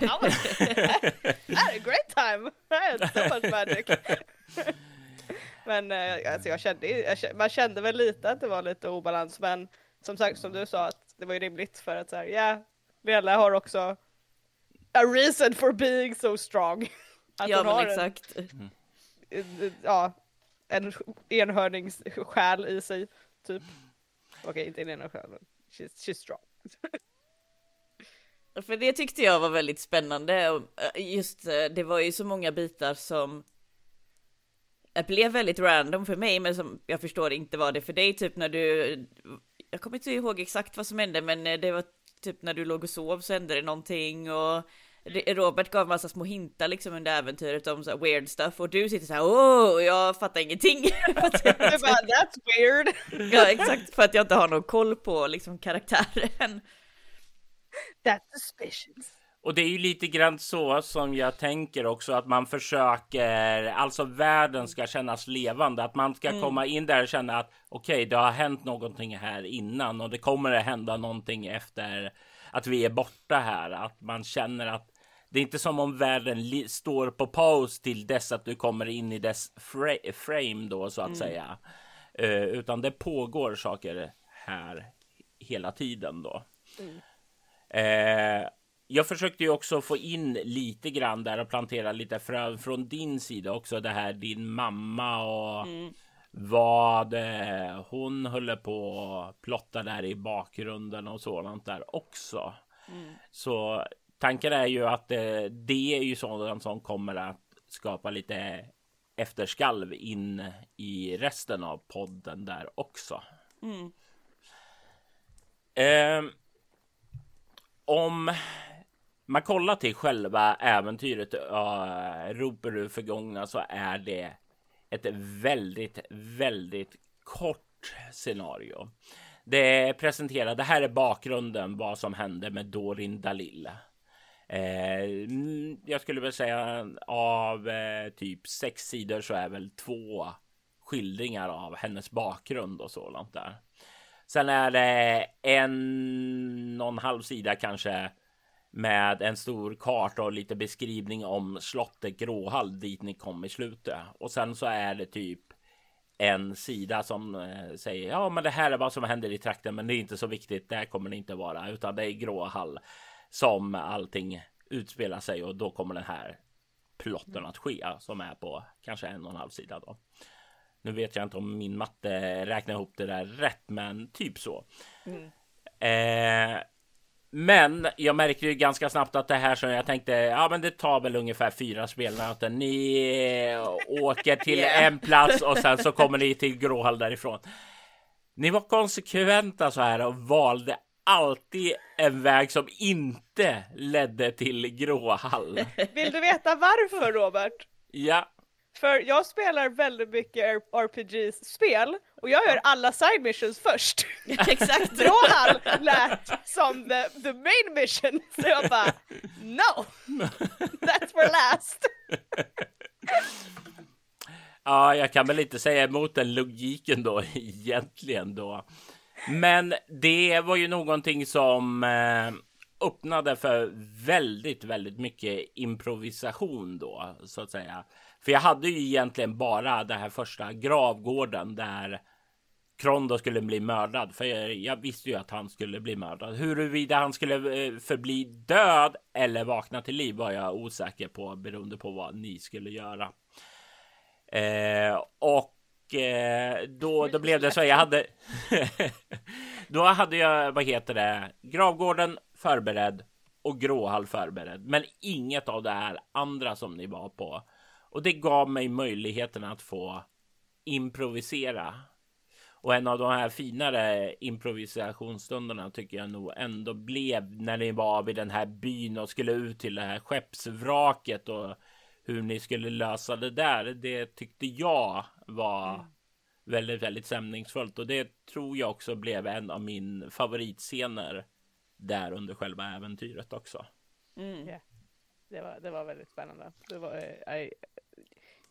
I, 0.00 0.06
was, 0.22 0.60
I 1.50 1.54
had 1.54 1.74
a 1.74 1.82
great 1.84 2.08
time! 2.16 2.50
I 2.70 2.90
had 2.90 3.10
so 3.12 3.34
much 3.34 3.50
magic! 3.50 3.86
men 5.64 5.92
uh, 5.92 6.32
alltså 6.32 6.48
jag 6.48 6.60
kände, 6.60 6.86
jag, 6.88 7.18
man 7.36 7.48
kände 7.48 7.80
väl 7.80 7.96
lite 7.96 8.30
att 8.30 8.40
det 8.40 8.48
var 8.48 8.62
lite 8.62 8.88
obalans 8.88 9.40
men 9.40 9.68
som 10.02 10.16
sagt 10.16 10.38
som 10.38 10.52
du 10.52 10.66
sa 10.66 10.86
att 10.86 11.14
det 11.16 11.26
var 11.26 11.34
ju 11.34 11.40
rimligt 11.40 11.78
för 11.78 11.96
att 11.96 12.10
så 12.10 12.16
här, 12.16 12.24
ja, 12.24 12.30
yeah, 12.30 12.58
Lella 13.04 13.36
har 13.36 13.52
också 13.52 13.96
a 14.94 15.04
reason 15.04 15.54
for 15.54 15.72
being 15.72 16.14
so 16.14 16.36
strong. 16.36 16.88
Att 17.38 17.48
ja, 17.48 17.64
men 17.64 17.86
exakt. 17.86 18.36
En, 19.30 19.72
ja, 19.82 20.12
en 20.68 20.92
enhörningssjäl 21.28 22.68
i 22.68 22.80
sig, 22.80 23.06
typ. 23.46 23.62
Okej, 24.40 24.50
okay, 24.50 24.64
inte 24.64 24.82
en 24.82 24.88
enhörningssjäl, 24.88 25.30
men 25.30 25.38
she's, 25.70 26.08
she's 26.08 26.14
strong. 26.14 26.40
För 28.62 28.76
det 28.76 28.92
tyckte 28.92 29.22
jag 29.22 29.40
var 29.40 29.50
väldigt 29.50 29.80
spännande 29.80 30.62
eh, 30.94 31.12
just 31.14 31.46
eh, 31.46 31.64
det 31.74 31.82
var 31.82 31.98
ju 31.98 32.12
så 32.12 32.24
många 32.24 32.52
bitar 32.52 32.94
som 32.94 33.44
blev 35.06 35.32
väldigt 35.32 35.58
random 35.58 36.06
för 36.06 36.16
mig 36.16 36.40
men 36.40 36.54
som 36.54 36.80
jag 36.86 37.00
förstår 37.00 37.32
inte 37.32 37.58
var 37.58 37.72
det 37.72 37.80
för 37.80 37.92
dig 37.92 38.14
typ 38.14 38.36
när 38.36 38.48
du 38.48 39.06
jag 39.70 39.80
kommer 39.80 39.96
inte 39.96 40.10
ihåg 40.10 40.40
exakt 40.40 40.76
vad 40.76 40.86
som 40.86 40.98
hände 40.98 41.22
men 41.22 41.46
eh, 41.46 41.60
det 41.60 41.72
var 41.72 41.84
typ 42.20 42.42
när 42.42 42.54
du 42.54 42.64
låg 42.64 42.84
och 42.84 42.90
sov 42.90 43.20
så 43.20 43.32
hände 43.32 43.54
det 43.54 43.62
någonting 43.62 44.32
och 44.32 44.62
Robert 45.26 45.70
gav 45.70 45.88
massa 45.88 46.08
små 46.08 46.24
hintar 46.24 46.68
liksom 46.68 46.94
under 46.94 47.18
äventyret 47.18 47.66
om 47.66 47.84
så 47.84 47.96
weird 47.96 48.28
stuff 48.28 48.60
och 48.60 48.70
du 48.70 48.88
sitter 48.88 49.06
så 49.06 49.14
här 49.14 49.24
åh, 49.24 49.82
jag 49.82 50.16
fattar 50.18 50.40
ingenting. 50.40 50.82
bara 51.14 51.30
that's 51.30 52.38
weird. 52.56 52.88
ja 53.32 53.46
exakt, 53.46 53.94
för 53.94 54.02
att 54.02 54.14
jag 54.14 54.24
inte 54.24 54.34
har 54.34 54.48
någon 54.48 54.62
koll 54.62 54.96
på 54.96 55.26
liksom 55.26 55.58
karaktären. 55.58 56.60
That's 58.04 58.20
suspicious. 58.32 59.18
Och 59.42 59.54
det 59.54 59.62
är 59.62 59.68
ju 59.68 59.78
lite 59.78 60.06
grann 60.06 60.38
så 60.38 60.82
som 60.82 61.14
jag 61.14 61.38
tänker 61.38 61.86
också 61.86 62.12
att 62.12 62.26
man 62.26 62.46
försöker, 62.46 63.64
alltså 63.64 64.04
världen 64.04 64.68
ska 64.68 64.86
kännas 64.86 65.26
levande, 65.26 65.84
att 65.84 65.94
man 65.94 66.14
ska 66.14 66.28
mm. 66.28 66.42
komma 66.42 66.66
in 66.66 66.86
där 66.86 67.02
och 67.02 67.08
känna 67.08 67.38
att 67.38 67.50
okej, 67.68 67.94
okay, 67.94 68.04
det 68.04 68.16
har 68.16 68.30
hänt 68.30 68.64
någonting 68.64 69.16
här 69.16 69.46
innan 69.46 70.00
och 70.00 70.10
det 70.10 70.18
kommer 70.18 70.52
att 70.52 70.64
hända 70.64 70.96
någonting 70.96 71.46
efter 71.46 72.12
att 72.52 72.66
vi 72.66 72.84
är 72.84 72.90
borta 72.90 73.38
här, 73.38 73.70
att 73.70 74.00
man 74.00 74.24
känner 74.24 74.66
att 74.66 74.90
det 75.28 75.38
är 75.38 75.42
inte 75.42 75.58
som 75.58 75.80
om 75.80 75.98
världen 75.98 76.68
står 76.68 77.10
på 77.10 77.26
paus 77.26 77.80
till 77.80 78.06
dess 78.06 78.32
att 78.32 78.44
du 78.44 78.54
kommer 78.54 78.86
in 78.86 79.12
i 79.12 79.18
dess 79.18 79.52
fra 79.56 79.96
frame 80.12 80.68
då 80.68 80.90
så 80.90 81.00
att 81.00 81.06
mm. 81.06 81.18
säga, 81.18 81.58
uh, 82.22 82.44
utan 82.44 82.82
det 82.82 82.90
pågår 82.90 83.54
saker 83.54 84.12
här 84.46 84.86
hela 85.38 85.72
tiden 85.72 86.22
då. 86.22 86.42
Mm. 86.78 86.94
Uh, 87.74 88.48
jag 88.90 89.06
försökte 89.06 89.44
ju 89.44 89.50
också 89.50 89.80
få 89.80 89.96
in 89.96 90.32
lite 90.32 90.90
grann 90.90 91.24
där 91.24 91.38
och 91.38 91.48
plantera 91.48 91.92
lite 91.92 92.18
frön 92.18 92.58
från 92.58 92.88
din 92.88 93.20
sida 93.20 93.52
också. 93.52 93.80
Det 93.80 93.88
här 93.88 94.12
din 94.12 94.50
mamma 94.50 95.24
och 95.24 95.66
mm. 95.66 95.94
vad 96.30 97.14
eh, 97.14 97.84
hon 97.88 98.26
håller 98.26 98.56
på 98.56 99.10
att 99.28 99.42
plotta 99.42 99.82
där 99.82 100.04
i 100.04 100.14
bakgrunden 100.14 101.08
och 101.08 101.20
sådant 101.20 101.64
där 101.64 101.96
också. 101.96 102.54
Mm. 102.88 103.14
Så 103.30 103.84
tanken 104.18 104.52
är 104.52 104.66
ju 104.66 104.86
att 104.86 105.10
eh, 105.10 105.42
det 105.50 105.96
är 105.98 106.02
ju 106.02 106.16
sådant 106.16 106.62
som 106.62 106.80
kommer 106.80 107.14
att 107.14 107.40
skapa 107.68 108.10
lite 108.10 108.64
efterskalv 109.16 109.92
in 109.92 110.52
i 110.76 111.16
resten 111.16 111.64
av 111.64 111.78
podden 111.88 112.44
där 112.44 112.70
också. 112.74 113.22
Mm. 113.62 113.92
Eh, 115.74 116.32
om 117.84 118.34
man 119.26 119.42
kollar 119.42 119.76
till 119.76 119.94
själva 119.94 120.54
äventyret 120.54 121.34
uh, 121.34 122.34
Roper 122.34 122.70
du 122.70 122.88
förgångna 122.88 123.46
så 123.46 123.62
är 123.68 123.98
det 123.98 124.32
ett 124.90 125.06
väldigt, 125.42 125.98
väldigt 126.10 126.96
kort 127.24 127.94
scenario. 128.12 128.90
Det 129.44 129.92
presenterar, 129.98 130.54
det 130.54 130.62
här 130.62 130.82
är 130.82 130.88
bakgrunden 130.88 131.76
vad 131.76 131.98
som 131.98 132.14
hände 132.14 132.50
med 132.50 132.66
Dorin 132.66 133.20
Dalil. 133.20 133.70
Eh, 134.48 135.02
mm, 135.02 135.80
jag 135.84 136.00
skulle 136.00 136.20
väl 136.20 136.32
säga 136.32 136.88
av 137.06 137.68
eh, 137.68 138.08
typ 138.08 138.46
sex 138.46 138.88
sidor 138.88 139.20
så 139.20 139.34
är 139.34 139.48
väl 139.48 139.70
två 139.70 140.28
skildringar 140.84 141.48
av 141.48 141.76
hennes 141.76 142.10
bakgrund 142.10 142.80
och 142.80 142.90
sådant 142.90 143.32
där. 143.32 143.56
Sen 144.26 144.48
är 144.48 144.70
det 144.70 145.26
en 145.42 146.80
och 146.80 146.88
en 146.88 146.98
halv 146.98 147.22
sida 147.22 147.56
kanske 147.56 148.10
med 148.70 149.22
en 149.22 149.36
stor 149.36 149.74
karta 149.80 150.22
och 150.22 150.32
lite 150.32 150.56
beskrivning 150.56 151.24
om 151.24 151.58
slottet 151.60 152.18
Gråhall 152.18 152.80
dit 152.80 153.02
ni 153.02 153.14
kom 153.14 153.44
i 153.44 153.48
slutet. 153.48 153.98
Och 154.20 154.30
sen 154.30 154.54
så 154.54 154.66
är 154.66 154.94
det 154.94 155.06
typ 155.06 155.40
en 156.18 156.56
sida 156.56 157.02
som 157.02 157.34
eh, 157.34 157.76
säger 157.76 158.08
ja, 158.08 158.28
men 158.28 158.44
det 158.44 158.50
här 158.50 158.70
är 158.70 158.78
vad 158.78 158.92
som 158.92 159.04
händer 159.04 159.32
i 159.32 159.38
trakten, 159.38 159.74
men 159.74 159.86
det 159.86 159.94
är 159.94 159.98
inte 159.98 160.16
så 160.16 160.26
viktigt. 160.26 160.68
Det 160.68 160.86
kommer 160.86 161.10
det 161.10 161.16
inte 161.16 161.34
vara, 161.34 161.70
utan 161.70 161.96
det 161.96 162.04
är 162.04 162.12
Gråhall 162.12 162.78
som 163.30 163.74
allting 163.74 164.42
utspelar 164.70 165.20
sig 165.20 165.44
och 165.44 165.56
då 165.56 165.70
kommer 165.70 165.94
den 165.94 166.04
här 166.04 166.38
plotten 166.98 167.46
att 167.46 167.58
ske 167.58 167.86
som 167.98 168.20
är 168.20 168.34
på 168.34 168.64
kanske 168.82 169.06
en 169.06 169.24
och 169.24 169.30
en 169.30 169.36
halv 169.36 169.50
sida 169.50 169.80
då. 169.80 169.96
Nu 170.82 170.92
vet 170.92 171.16
jag 171.16 171.22
inte 171.22 171.36
om 171.36 171.58
min 171.58 171.76
matte 171.76 172.46
räknar 172.46 172.74
ihop 172.74 172.92
det 172.96 173.06
där 173.06 173.24
rätt, 173.24 173.62
men 173.66 174.10
typ 174.10 174.38
så. 174.38 174.64
Mm. 175.04 175.30
Eh, 175.78 176.62
men 177.30 177.86
jag 177.96 178.16
märkte 178.16 178.46
ju 178.46 178.54
ganska 178.54 178.90
snabbt 178.90 179.16
att 179.16 179.28
det 179.28 179.34
här 179.34 179.54
som 179.54 179.70
jag 179.70 179.86
tänkte, 179.86 180.12
ja 180.12 180.48
men 180.50 180.60
det 180.60 180.70
tar 180.70 181.00
väl 181.00 181.16
ungefär 181.16 181.50
fyra 181.50 181.86
spelmöten. 181.86 182.54
Ni 182.54 183.64
åker 183.88 184.36
till 184.44 184.58
yeah. 184.58 184.84
en 184.84 184.98
plats 184.98 185.42
och 185.42 185.58
sen 185.58 185.78
så 185.78 185.92
kommer 185.92 186.18
ni 186.18 186.34
till 186.34 186.58
Gråhall 186.58 186.98
därifrån. 186.98 187.38
Ni 188.34 188.50
var 188.50 188.60
konsekventa 188.60 189.70
så 189.70 189.80
här 189.80 190.06
och 190.06 190.16
valde 190.16 190.76
alltid 191.08 191.74
en 191.96 192.22
väg 192.22 192.52
som 192.52 192.68
inte 192.78 193.64
ledde 193.74 194.32
till 194.32 194.76
Gråhall. 194.76 195.54
Vill 195.94 196.12
du 196.12 196.20
veta 196.20 196.54
varför 196.54 197.12
Robert? 197.12 197.66
Ja. 197.90 198.28
För 198.80 199.00
jag 199.08 199.26
spelar 199.26 199.68
väldigt 199.68 200.08
mycket 200.08 200.44
RPG-spel 200.72 201.96
och 202.22 202.30
jag 202.30 202.46
gör 202.48 202.60
alla 202.62 202.92
side 202.92 203.22
missions 203.22 203.58
först. 203.58 204.06
Exakt. 204.26 204.92
Gråhall 204.98 205.60
lät 205.80 206.48
som 206.48 206.88
the, 206.88 207.20
the 207.22 207.32
main 207.32 207.74
mission. 207.74 208.20
Så 208.40 208.48
jag 208.48 208.68
bara, 208.70 208.92
no! 209.42 209.84
That's 210.58 211.12
for 211.12 211.52
last. 211.52 211.86
ja, 214.64 214.94
jag 214.94 215.12
kan 215.12 215.26
väl 215.26 215.38
inte 215.38 215.58
säga 215.58 215.84
emot 215.84 216.14
den 216.14 216.34
logiken 216.34 217.02
då 217.02 217.22
egentligen 217.34 218.34
då. 218.34 218.64
Men 219.28 219.74
det 220.02 220.40
var 220.40 220.56
ju 220.56 220.68
någonting 220.68 221.26
som 221.26 221.84
eh, 221.84 222.32
öppnade 222.86 223.36
för 223.36 223.72
väldigt, 224.06 224.64
väldigt 224.64 224.98
mycket 224.98 225.44
improvisation 225.54 226.78
då 226.78 227.16
så 227.24 227.42
att 227.42 227.50
säga. 227.50 227.84
För 228.24 228.32
jag 228.32 228.40
hade 228.40 228.68
ju 228.68 228.86
egentligen 228.86 229.38
bara 229.38 229.84
den 229.84 229.98
här 229.98 230.10
första 230.10 230.52
gravgården 230.52 231.54
där 231.54 232.00
Krondo 232.78 233.18
skulle 233.18 233.40
bli 233.40 233.60
mördad. 233.60 234.14
För 234.14 234.24
jag, 234.24 234.54
jag, 234.54 234.76
visste 234.76 235.10
ju 235.10 235.16
att 235.16 235.30
han 235.30 235.48
skulle 235.48 235.80
bli 235.80 235.96
mördad. 235.96 236.36
Huruvida 236.36 236.96
han 236.96 237.12
skulle 237.12 237.34
eh, 237.34 237.76
förbli 237.78 238.24
död 238.24 238.96
eller 239.14 239.44
vakna 239.44 239.82
till 239.82 239.96
liv 239.96 240.14
var 240.14 240.32
jag 240.32 240.54
osäker 240.54 241.08
på 241.08 241.36
beroende 241.36 241.76
på 241.76 241.90
vad 241.90 242.14
ni 242.14 242.38
skulle 242.38 242.70
göra. 242.70 243.12
Eh, 244.32 245.04
och 245.18 245.57
då, 246.68 247.08
då 247.08 247.18
blev 247.18 247.40
det 247.40 247.50
så 247.50 247.64
jag 247.64 247.76
hade. 247.76 248.06
då 249.68 249.84
hade 249.84 250.16
jag, 250.16 250.52
vad 250.52 250.64
heter 250.64 250.94
det, 250.94 251.32
gravgården 251.42 252.18
förberedd 252.34 253.04
och 253.42 253.60
gråhall 253.60 254.06
förberedd, 254.06 254.66
men 254.66 254.84
inget 255.00 255.48
av 255.48 255.62
det 255.62 255.70
här 255.70 255.98
andra 256.12 256.56
som 256.56 256.76
ni 256.76 256.86
var 256.86 257.08
på. 257.08 257.42
Och 257.90 258.02
det 258.02 258.12
gav 258.12 258.50
mig 258.50 258.68
möjligheten 258.68 259.44
att 259.44 259.62
få 259.62 260.04
improvisera. 260.64 261.74
Och 262.60 262.74
en 262.74 262.86
av 262.86 262.98
de 262.98 263.10
här 263.12 263.28
finare 263.28 264.14
improvisationsstunderna 264.20 265.70
tycker 265.70 265.96
jag 265.96 266.10
nog 266.10 266.32
ändå 266.36 266.74
blev 266.74 267.30
när 267.30 267.56
ni 267.56 267.72
var 267.72 268.02
vid 268.02 268.16
den 268.16 268.30
här 268.30 268.46
byn 268.46 268.98
och 268.98 269.10
skulle 269.10 269.32
ut 269.32 269.58
till 269.58 269.74
det 269.74 269.82
här 269.82 269.98
skeppsvraket 269.98 271.28
och 271.28 271.54
hur 272.08 272.22
ni 272.22 272.40
skulle 272.40 272.70
lösa 272.70 273.16
det 273.16 273.30
där. 273.30 273.64
Det 273.64 274.06
tyckte 274.06 274.46
jag 274.46 275.04
var 275.26 275.74
mm. 275.74 275.86
väldigt, 276.44 276.82
väldigt 276.82 277.06
stämningsfullt 277.06 277.78
och 277.78 277.86
det 277.86 278.26
tror 278.26 278.56
jag 278.56 278.70
också 278.70 278.94
blev 278.94 279.26
en 279.26 279.50
av 279.50 279.60
min 279.60 280.10
favoritscener 280.10 281.26
där 281.76 282.12
under 282.12 282.34
själva 282.34 282.76
äventyret 282.76 283.32
också. 283.32 283.66
Mm. 284.16 284.48
Yeah. 284.48 284.60
Det 285.28 285.40
var, 285.40 285.58
det 285.62 285.70
var 285.70 285.84
väldigt 285.84 286.08
spännande. 286.08 286.52
Det 286.68 286.78
var, 286.78 286.96
eh, 287.26 287.36
I, 287.36 287.52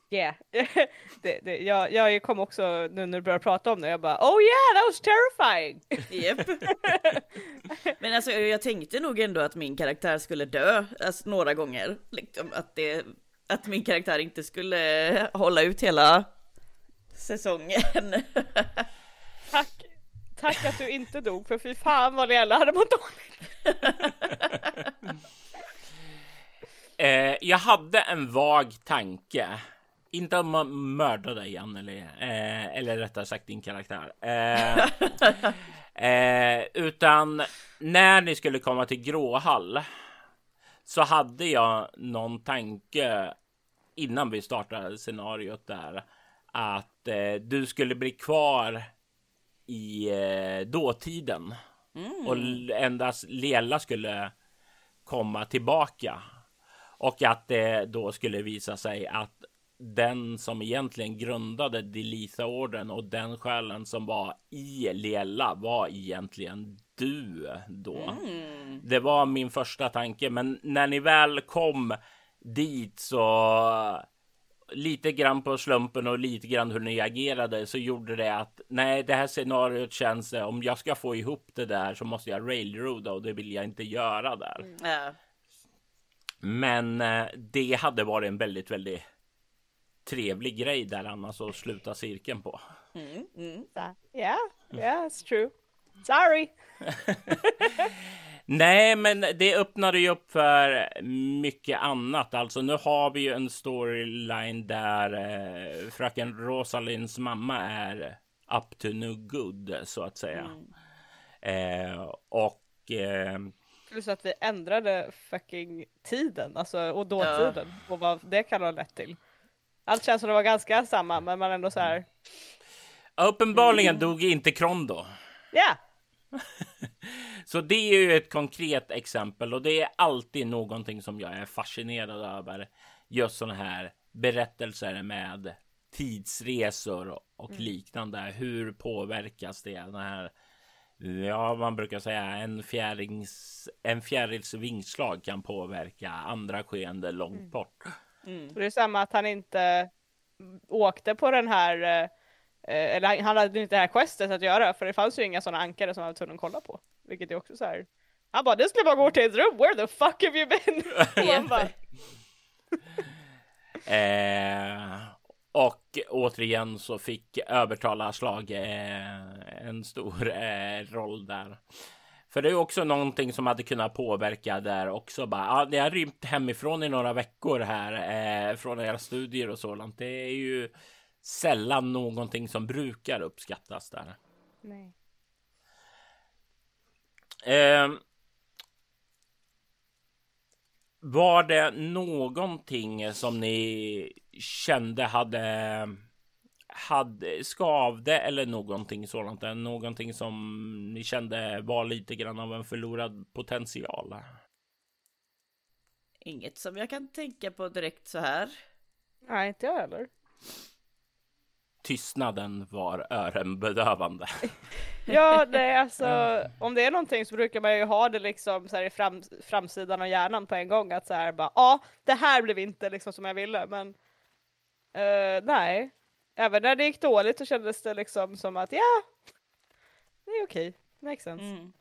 yeah. 0.10 0.36
det, 1.22 1.40
det, 1.44 1.58
jag, 1.58 1.94
jag 1.94 2.22
kom 2.24 2.40
också 2.40 2.88
nu 2.92 3.06
när 3.06 3.18
du 3.18 3.22
började 3.22 3.44
prata 3.44 3.72
om 3.72 3.82
det, 3.82 3.90
jag 3.90 4.02
bara 4.02 4.18
oh 4.18 4.42
yeah 4.42 4.74
that 4.76 4.88
was 4.88 5.02
terrifying! 5.02 5.82
Yep. 6.12 6.48
Men 8.00 8.14
alltså 8.14 8.32
jag 8.32 8.62
tänkte 8.62 9.00
nog 9.00 9.20
ändå 9.20 9.42
att 9.42 9.56
min 9.56 9.78
karaktär 9.78 10.18
skulle 10.18 10.46
dö, 10.46 10.86
alltså 11.00 11.30
några 11.30 11.54
gånger. 11.54 11.98
Liksom, 12.12 12.50
att, 12.54 12.76
det, 12.76 13.06
att 13.48 13.68
min 13.68 13.84
karaktär 13.84 14.20
inte 14.20 14.44
skulle 14.44 15.30
hålla 15.34 15.62
ut 15.62 15.84
hela 15.84 16.24
säsongen. 17.16 18.14
Tack, 19.52 19.84
tack 20.40 20.66
att 20.66 20.78
du 20.78 20.90
inte 20.90 21.22
dog, 21.22 21.48
för 21.48 21.58
fy 21.58 21.76
fan 21.76 22.16
vad 22.16 22.30
ni 22.30 22.38
alla 22.38 22.58
hade 22.58 22.74
mått 22.74 22.92
dåligt. 22.92 23.84
Eh, 27.00 27.36
jag 27.42 27.58
hade 27.58 28.00
en 28.00 28.32
vag 28.32 28.74
tanke. 28.84 29.48
Inte 30.12 30.38
om 30.38 30.50
man 30.50 30.96
mördar 30.96 31.36
dig, 31.36 31.58
Anneli. 31.58 31.98
Eh, 32.20 32.78
eller 32.78 32.98
rättare 32.98 33.26
sagt 33.26 33.48
din 33.48 33.62
karaktär. 33.62 34.14
Eh, 34.22 34.78
eh, 36.10 36.66
utan 36.74 37.42
när 37.80 38.22
ni 38.22 38.36
skulle 38.36 38.60
komma 38.60 38.86
till 38.86 39.02
Gråhall 39.02 39.80
så 40.88 41.02
hade 41.02 41.46
jag 41.46 41.90
någon 41.98 42.40
tanke 42.40 43.34
innan 43.96 44.30
vi 44.30 44.42
startade 44.42 44.98
scenariot 44.98 45.68
där 45.68 46.04
att 46.46 47.08
eh, 47.08 47.34
du 47.34 47.66
skulle 47.66 47.96
bli 47.96 48.12
kvar 48.12 48.84
i 49.66 50.10
eh, 50.10 50.68
dåtiden 50.68 51.54
mm. 51.96 52.28
och 52.28 52.38
endast 52.72 53.26
Lela 53.28 53.80
skulle 53.80 54.32
komma 55.04 55.46
tillbaka 55.46 56.24
och 56.98 57.24
att 57.24 57.48
det 57.48 57.86
då 57.86 58.12
skulle 58.12 58.42
visa 58.42 58.78
sig 58.78 59.08
att 59.08 59.44
den 59.78 60.38
som 60.38 60.62
egentligen 60.62 61.18
grundade 61.18 61.82
Delisa-orden 61.82 62.92
och 62.92 63.04
den 63.04 63.38
själen 63.38 63.86
som 63.86 64.06
var 64.06 64.34
i 64.50 64.94
Lela 64.94 65.56
var 65.56 65.88
egentligen 65.88 66.78
du 66.98 67.50
då. 67.68 68.18
Mm. 68.24 68.82
Det 68.84 69.00
var 69.00 69.26
min 69.26 69.50
första 69.50 69.90
tanke, 69.90 70.30
men 70.30 70.60
när 70.64 70.88
ni 70.88 71.00
väl 71.00 71.42
kom 71.42 71.96
dit 72.40 73.00
så 73.00 74.02
lite 74.72 75.12
grann 75.12 75.42
på 75.42 75.58
slumpen 75.58 76.08
och 76.08 76.20
lite 76.20 76.48
grann 76.48 76.72
hur 76.72 76.80
ni 76.80 77.00
agerade 77.00 77.66
så 77.66 77.78
gjorde 77.78 78.16
det 78.16 78.36
att 78.36 78.62
nej, 78.68 79.04
det 79.04 79.14
här 79.14 79.28
scenariot 79.28 79.94
känns 79.94 80.34
om 80.34 80.64
jag 80.64 80.78
ska 80.78 80.96
få 80.96 81.16
ihop 81.16 81.50
det 81.54 81.66
där 81.66 81.94
så 81.94 82.06
måste 82.06 82.30
jag 82.30 82.50
railroada 82.50 83.12
och 83.12 83.22
det 83.22 83.34
vill 83.34 83.52
jag 83.52 83.64
inte 83.64 83.84
göra 83.84 84.36
där. 84.36 84.76
Mm. 84.82 85.14
Men 86.40 87.02
eh, 87.02 87.26
det 87.38 87.74
hade 87.74 88.04
varit 88.04 88.28
en 88.28 88.38
väldigt, 88.38 88.72
väldigt 88.72 89.02
trevlig 90.04 90.58
grej 90.58 90.86
där 90.86 91.06
annars 91.06 91.42
att 91.42 91.56
sluta 91.56 91.96
cirkeln 91.96 92.42
på. 92.42 92.60
Mm, 92.94 93.28
mm. 93.38 93.66
Yeah, 94.14 94.38
yeah, 94.74 95.06
it's 95.06 95.28
true. 95.28 95.50
Sorry. 96.04 96.50
Nej, 98.46 98.96
men 98.96 99.22
det 99.22 99.56
öppnade 99.56 100.00
ju 100.00 100.10
upp 100.10 100.32
för 100.32 100.90
mycket 101.42 101.80
annat. 101.80 102.34
Alltså, 102.34 102.62
nu 102.62 102.78
har 102.82 103.12
vi 103.12 103.20
ju 103.20 103.34
en 103.34 103.50
storyline 103.50 104.68
där 104.68 105.14
eh, 105.14 105.90
fröken 105.90 106.38
Rosalinds 106.38 107.18
mamma 107.18 107.60
är 107.60 108.18
up 108.52 108.78
to 108.78 108.88
no 108.88 109.16
good 109.16 109.78
så 109.84 110.04
att 110.04 110.18
säga. 110.18 110.50
Mm. 111.42 111.92
Eh, 111.92 112.14
och 112.30 112.92
eh, 112.92 113.40
Plus 113.92 114.08
att 114.08 114.26
vi 114.26 114.34
ändrade 114.42 115.12
fucking 115.30 115.86
tiden, 116.04 116.58
alltså 116.58 116.80
och 116.80 117.08
dåtiden 117.08 117.74
ja. 117.88 117.94
och 117.94 118.00
vad 118.00 118.20
det 118.24 118.44
kan 118.44 118.62
ha 118.62 118.72
lett 118.72 118.96
till. 118.96 119.16
Allt 119.86 120.04
känns 120.04 120.20
som 120.20 120.28
det 120.28 120.34
var 120.34 120.44
ganska 120.44 120.86
samma, 120.86 121.22
men 121.22 121.40
man 121.40 121.52
ändå 121.52 121.72
så 121.72 121.80
här. 121.80 122.06
Uppenbarligen 123.16 123.96
mm. 123.96 124.00
dog 124.00 124.24
inte 124.24 124.52
Krondo. 124.52 125.06
Ja. 125.52 125.60
Yeah. 125.60 125.78
så 127.46 127.62
det 127.62 127.76
är 127.76 128.00
ju 128.00 128.18
ett 128.18 128.32
konkret 128.32 128.92
exempel 128.92 129.54
och 129.54 129.62
det 129.62 129.82
är 129.82 129.90
alltid 129.96 130.48
någonting 130.48 131.02
som 131.02 131.20
jag 131.20 131.34
är 131.34 131.46
fascinerad 131.46 132.38
över. 132.40 132.70
Just 133.08 133.38
sådana 133.38 133.54
här 133.54 133.94
berättelser 134.12 135.04
med 135.04 135.56
tidsresor 135.92 137.20
och 137.36 137.52
mm. 137.52 137.64
liknande. 137.64 138.20
Hur 138.20 138.72
påverkas 138.72 139.64
det? 139.64 139.80
Den 139.80 139.96
här 139.96 140.32
Ja, 141.00 141.56
man 141.56 141.76
brukar 141.76 142.00
säga 142.00 142.24
en 142.24 142.64
fjärils, 142.64 143.70
en 143.84 144.02
fjärils 144.02 144.54
vingslag 144.54 145.24
kan 145.24 145.44
påverka 145.44 146.10
andra 146.10 146.64
skeende 146.64 147.12
långt 147.12 147.40
mm. 147.40 147.50
bort. 147.50 147.84
Mm. 148.26 148.54
Det 148.54 148.66
är 148.66 148.70
samma 148.70 149.02
att 149.02 149.14
han 149.14 149.26
inte 149.26 149.90
åkte 150.68 151.16
på 151.16 151.32
den 151.32 151.48
här, 151.48 152.04
eh, 152.04 152.10
eller 152.68 153.22
han 153.22 153.38
hade 153.38 153.60
inte 153.60 153.76
det 153.76 153.80
här 153.80 153.88
questet 153.88 154.32
att 154.32 154.42
göra, 154.42 154.74
för 154.74 154.86
det 154.86 154.94
fanns 154.94 155.20
ju 155.20 155.24
inga 155.24 155.42
sådana 155.42 155.64
ankare 155.64 155.94
som 155.94 156.04
han 156.04 156.10
var 156.10 156.14
tvungen 156.14 156.36
att 156.36 156.42
kolla 156.42 156.62
på. 156.62 156.80
Vilket 157.08 157.32
är 157.32 157.36
också 157.36 157.58
så 157.58 157.66
här. 157.66 157.86
Han 158.32 158.44
bara, 158.44 158.56
det 158.56 158.70
skulle 158.70 158.84
bara 158.84 158.96
gå 158.96 159.12
till 159.12 159.24
ett 159.26 159.36
rum, 159.36 159.58
where 159.58 159.76
the 159.76 159.88
fuck 159.88 160.24
have 160.24 160.40
you 160.40 160.48
been? 160.48 160.84
eh, 163.94 165.00
Och 165.52 166.00
återigen 166.10 166.80
så 166.80 167.00
fick 167.00 167.38
övertalarslag 167.48 168.52
eh, 168.52 169.68
en 169.68 169.84
stor 169.84 170.30
eh, 170.30 170.82
roll 170.92 171.26
där. 171.26 171.58
För 172.30 172.42
det 172.42 172.50
är 172.50 172.56
också 172.56 172.84
någonting 172.84 173.34
som 173.34 173.48
hade 173.48 173.64
kunnat 173.64 173.94
påverka 173.94 174.60
där 174.60 174.90
också. 174.90 175.26
Bara, 175.26 175.46
ja, 175.46 175.66
det 175.66 175.78
har 175.78 175.90
rymt 175.90 176.26
hemifrån 176.26 176.84
i 176.84 176.90
några 176.90 177.14
veckor 177.14 177.60
här 177.60 177.94
eh, 178.52 178.56
från 178.56 178.80
era 178.80 178.98
studier 178.98 179.50
och 179.50 179.60
sådant. 179.60 179.98
Det 179.98 180.06
är 180.06 180.34
ju 180.34 180.70
sällan 181.22 181.94
någonting 181.94 182.48
som 182.48 182.68
brukar 182.68 183.22
uppskattas 183.22 183.90
där. 183.90 184.16
Nej. 184.62 184.94
Eh, 187.46 187.92
var 191.00 191.44
det 191.44 191.72
någonting 191.72 193.14
som 193.14 193.40
ni 193.40 194.14
kände 194.40 195.04
hade 195.04 195.98
hade 196.68 197.44
skavde 197.44 198.20
eller 198.20 198.46
någonting 198.46 199.08
sådant? 199.08 199.42
Någonting 199.42 200.14
som 200.14 200.94
ni 200.94 201.04
kände 201.04 201.62
var 201.62 201.86
lite 201.86 202.16
grann 202.16 202.40
av 202.40 202.54
en 202.54 202.64
förlorad 202.64 203.34
potential? 203.34 204.16
Inget 206.20 206.58
som 206.58 206.78
jag 206.78 206.90
kan 206.90 207.08
tänka 207.08 207.52
på 207.52 207.70
direkt 207.70 208.08
så 208.08 208.20
här. 208.20 208.50
Nej, 209.20 209.48
inte 209.48 209.66
jag 209.66 209.80
heller. 209.80 210.08
Tystnaden 211.88 212.68
var 212.70 213.08
öronbedövande. 213.10 214.26
Ja, 215.10 215.46
det 215.46 215.60
är 215.60 215.80
alltså 215.80 216.42
om 216.60 216.74
det 216.74 216.86
är 216.86 216.92
någonting 216.92 217.26
så 217.26 217.36
brukar 217.36 217.62
man 217.62 217.78
ju 217.78 217.84
ha 217.84 218.10
det 218.10 218.20
liksom 218.20 218.68
så 218.68 218.76
här 218.76 218.84
i 218.84 218.90
fram, 218.90 219.22
framsidan 219.42 220.02
av 220.02 220.08
hjärnan 220.08 220.48
på 220.48 220.56
en 220.56 220.68
gång 220.68 220.92
att 220.92 221.08
så 221.08 221.14
här 221.14 221.32
bara 221.32 221.52
ja, 221.56 221.80
det 222.04 222.14
här 222.14 222.42
blev 222.42 222.60
inte 222.60 222.90
liksom 222.90 223.14
som 223.14 223.26
jag 223.26 223.34
ville, 223.34 223.68
men 223.68 223.88
uh, 223.88 225.44
nej, 225.44 225.90
även 226.36 226.64
när 226.64 226.76
det 226.76 226.84
gick 226.84 227.02
dåligt 227.02 227.38
så 227.38 227.46
kändes 227.46 227.82
det 227.82 227.94
liksom 227.94 228.38
som 228.38 228.58
att 228.58 228.72
ja, 228.72 229.04
det 230.26 230.32
är 230.32 230.44
okej, 230.44 230.74
makes 231.00 231.24
sense. 231.24 231.46
Mm. 231.46 231.74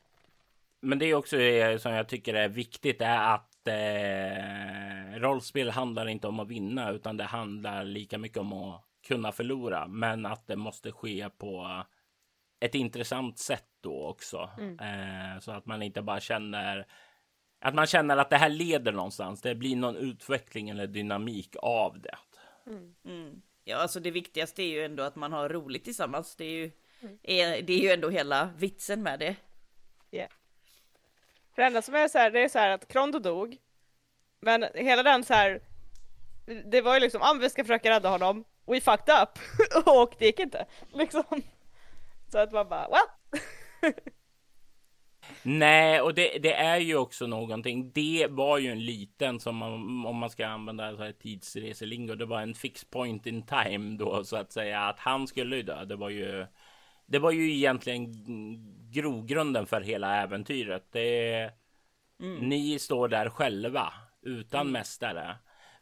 Men 0.80 0.98
det 0.98 1.06
är 1.06 1.14
också 1.14 1.36
det 1.36 1.82
som 1.82 1.92
jag 1.92 2.08
tycker 2.08 2.34
är 2.34 2.48
viktigt 2.48 3.00
är 3.00 3.34
att 3.34 3.68
eh, 3.68 5.20
rollspel 5.20 5.70
handlar 5.70 6.08
inte 6.08 6.28
om 6.28 6.40
att 6.40 6.48
vinna 6.48 6.90
utan 6.90 7.16
det 7.16 7.24
handlar 7.24 7.84
lika 7.84 8.18
mycket 8.18 8.38
om 8.38 8.52
att 8.52 8.86
kunna 9.06 9.32
förlora, 9.32 9.86
men 9.86 10.26
att 10.26 10.46
det 10.46 10.56
måste 10.56 10.92
ske 10.92 11.28
på 11.38 11.84
ett 12.60 12.74
intressant 12.74 13.38
sätt 13.38 13.68
då 13.80 14.06
också. 14.06 14.50
Mm. 14.58 14.78
Eh, 14.78 15.40
så 15.40 15.52
att 15.52 15.66
man 15.66 15.82
inte 15.82 16.02
bara 16.02 16.20
känner 16.20 16.86
att 17.60 17.74
man 17.74 17.86
känner 17.86 18.16
att 18.16 18.30
det 18.30 18.36
här 18.36 18.48
leder 18.48 18.92
någonstans. 18.92 19.40
Det 19.40 19.54
blir 19.54 19.76
någon 19.76 19.96
utveckling 19.96 20.68
eller 20.68 20.86
dynamik 20.86 21.56
av 21.62 22.00
det. 22.00 22.18
Mm. 22.66 22.94
Mm. 23.04 23.42
Ja, 23.64 23.76
alltså 23.76 24.00
det 24.00 24.10
viktigaste 24.10 24.62
är 24.62 24.66
ju 24.66 24.84
ändå 24.84 25.02
att 25.02 25.16
man 25.16 25.32
har 25.32 25.48
roligt 25.48 25.84
tillsammans. 25.84 26.36
Det 26.36 26.44
är 26.44 26.50
ju, 26.50 26.70
mm. 27.00 27.18
är, 27.22 27.62
det 27.62 27.72
är 27.72 27.78
ju 27.78 27.90
ändå 27.90 28.10
hela 28.10 28.50
vitsen 28.56 29.02
med 29.02 29.18
det. 29.18 29.36
Yeah. 30.10 30.30
För 31.54 31.62
det 31.62 31.66
enda 31.66 31.82
som 31.82 31.94
är 31.94 32.08
så 32.08 32.18
här, 32.18 32.30
det 32.30 32.40
är 32.40 32.48
så 32.48 32.58
här 32.58 32.70
att 32.70 32.88
Krondo 32.88 33.18
dog. 33.18 33.56
Men 34.40 34.64
hela 34.74 35.02
den 35.02 35.24
så 35.24 35.34
här, 35.34 35.60
det 36.64 36.80
var 36.80 36.94
ju 36.94 37.00
liksom, 37.00 37.22
ah, 37.22 37.34
vi 37.40 37.50
ska 37.50 37.64
försöka 37.64 37.90
rädda 37.90 38.08
honom. 38.08 38.44
We 38.66 38.80
fucked 38.80 39.14
up. 39.22 39.38
och 39.86 40.14
det 40.18 40.26
gick 40.26 40.40
inte. 40.40 40.66
Liksom. 40.92 41.24
Så 42.28 42.38
att 42.38 42.52
man 42.52 42.68
bara, 42.68 42.88
well. 42.88 43.92
Nej, 45.42 46.00
och 46.00 46.14
det, 46.14 46.38
det, 46.38 46.54
är 46.54 46.78
ju 46.78 46.96
också 46.96 47.26
någonting. 47.26 47.92
Det 47.94 48.26
var 48.30 48.58
ju 48.58 48.70
en 48.70 48.84
liten 48.84 49.40
som 49.40 49.56
man, 49.56 49.72
om 50.06 50.16
man 50.16 50.30
ska 50.30 50.46
använda 50.46 50.96
så 50.96 51.02
här 51.02 51.12
tidsreselingo. 51.12 52.14
Det 52.14 52.26
var 52.26 52.40
en 52.40 52.54
fix 52.54 52.84
point 52.84 53.26
in 53.26 53.42
time 53.42 53.96
då 53.96 54.24
så 54.24 54.36
att 54.36 54.52
säga 54.52 54.80
att 54.80 54.98
han 54.98 55.26
skulle 55.26 55.62
dö. 55.62 55.84
Det 55.84 55.96
var 55.96 56.10
ju. 56.10 56.46
Det 57.08 57.18
var 57.18 57.30
ju 57.30 57.52
egentligen 57.52 58.12
grogrunden 58.90 59.66
för 59.66 59.80
hela 59.80 60.16
äventyret. 60.22 60.92
Det, 60.92 61.50
mm. 62.20 62.48
Ni 62.48 62.78
står 62.78 63.08
där 63.08 63.28
själva 63.30 63.92
utan 64.22 64.60
mm. 64.60 64.72
mästare. 64.72 65.36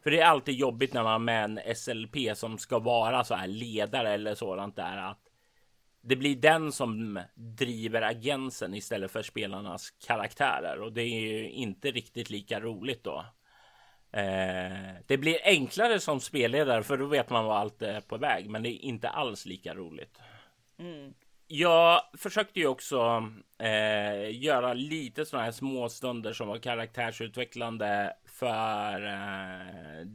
För 0.05 0.11
det 0.11 0.21
är 0.21 0.27
alltid 0.27 0.55
jobbigt 0.55 0.93
när 0.93 1.03
man 1.03 1.13
har 1.13 1.19
med 1.19 1.45
en 1.45 1.77
SLP 1.77 2.17
som 2.35 2.59
ska 2.59 2.79
vara 2.79 3.25
så 3.25 3.35
här 3.35 3.47
ledare 3.47 4.11
eller 4.11 4.35
sådant 4.35 4.77
där 4.77 4.97
att 4.97 5.21
det 6.01 6.17
blir 6.17 6.37
den 6.37 6.73
som 6.73 7.21
driver 7.35 8.03
agensen 8.03 8.75
istället 8.75 9.11
för 9.11 9.23
spelarnas 9.23 9.91
karaktärer 9.91 10.81
och 10.81 10.93
det 10.93 11.03
är 11.03 11.21
ju 11.21 11.51
inte 11.51 11.91
riktigt 11.91 12.31
lika 12.31 12.61
roligt 12.61 13.05
då. 13.05 13.25
Eh, 14.13 14.95
det 15.07 15.19
blir 15.19 15.39
enklare 15.45 16.01
som 16.01 16.21
spelledare 16.21 16.83
för 16.83 16.97
då 16.97 17.07
vet 17.07 17.31
man 17.31 17.45
vad 17.45 17.57
allt 17.57 17.83
är 17.83 18.01
på 18.01 18.17
väg, 18.17 18.51
men 18.51 18.63
det 18.63 18.69
är 18.69 18.85
inte 18.85 19.09
alls 19.09 19.47
lika 19.47 19.75
roligt. 19.75 20.19
Mm. 20.79 21.15
Jag 21.47 22.01
försökte 22.19 22.61
ju 22.61 22.67
också 22.67 23.29
eh, 23.59 24.43
göra 24.43 24.73
lite 24.73 25.27
sådana 25.27 25.45
här 25.45 25.53
småstunder 25.53 26.33
som 26.33 26.49
var 26.49 26.59
karaktärsutvecklande 26.59 28.13
för 28.35 29.07
eh, 29.07 30.07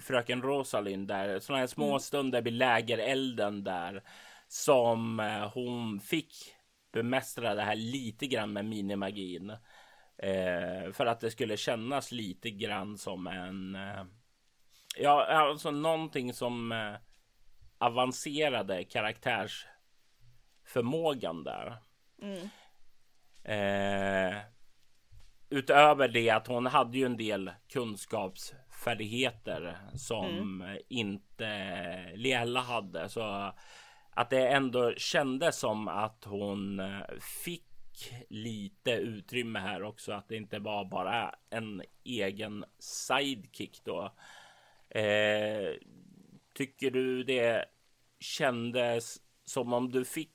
fröken 0.00 0.42
Rosalind 0.42 1.08
där. 1.08 1.40
Sådana 1.40 1.60
här 1.60 1.66
småstunder 1.66 2.38
mm. 2.38 2.44
vid 2.44 2.52
lägerelden 2.52 3.64
där 3.64 4.02
som 4.48 5.20
eh, 5.20 5.50
hon 5.54 6.00
fick 6.00 6.34
bemästra 6.92 7.54
det 7.54 7.62
här 7.62 7.76
lite 7.76 8.26
grann 8.26 8.52
med 8.52 8.64
minimagin. 8.64 9.50
Eh, 10.18 10.92
för 10.92 11.06
att 11.06 11.20
det 11.20 11.30
skulle 11.30 11.56
kännas 11.56 12.12
lite 12.12 12.50
grann 12.50 12.98
som 12.98 13.26
en... 13.26 13.74
Eh, 13.74 14.04
ja, 14.96 15.26
alltså 15.26 15.70
någonting 15.70 16.32
som 16.32 16.72
eh, 16.72 16.94
avancerade 17.78 18.84
karaktärsförmågan 18.84 21.44
där. 21.44 21.76
Mm. 22.22 22.48
Utöver 25.52 26.08
det 26.08 26.30
att 26.30 26.46
hon 26.46 26.66
hade 26.66 26.98
ju 26.98 27.06
en 27.06 27.16
del 27.16 27.50
kunskapsfärdigheter 27.72 29.76
som 29.94 30.26
mm. 30.26 30.78
inte 30.88 32.12
Liella 32.14 32.60
hade. 32.60 33.08
Så 33.08 33.52
att 34.10 34.30
det 34.30 34.48
ändå 34.48 34.94
kändes 34.96 35.58
som 35.58 35.88
att 35.88 36.24
hon 36.24 36.82
fick 37.44 37.64
lite 38.28 38.90
utrymme 38.90 39.58
här 39.58 39.82
också. 39.82 40.12
Att 40.12 40.28
det 40.28 40.36
inte 40.36 40.58
var 40.58 40.84
bara 40.84 41.34
en 41.50 41.82
egen 42.04 42.64
sidekick 42.78 43.80
då. 43.84 44.12
Eh, 44.88 45.74
tycker 46.54 46.90
du 46.90 47.24
det 47.24 47.64
kändes 48.20 49.16
som 49.44 49.72
om 49.72 49.92
du 49.92 50.04
fick 50.04 50.30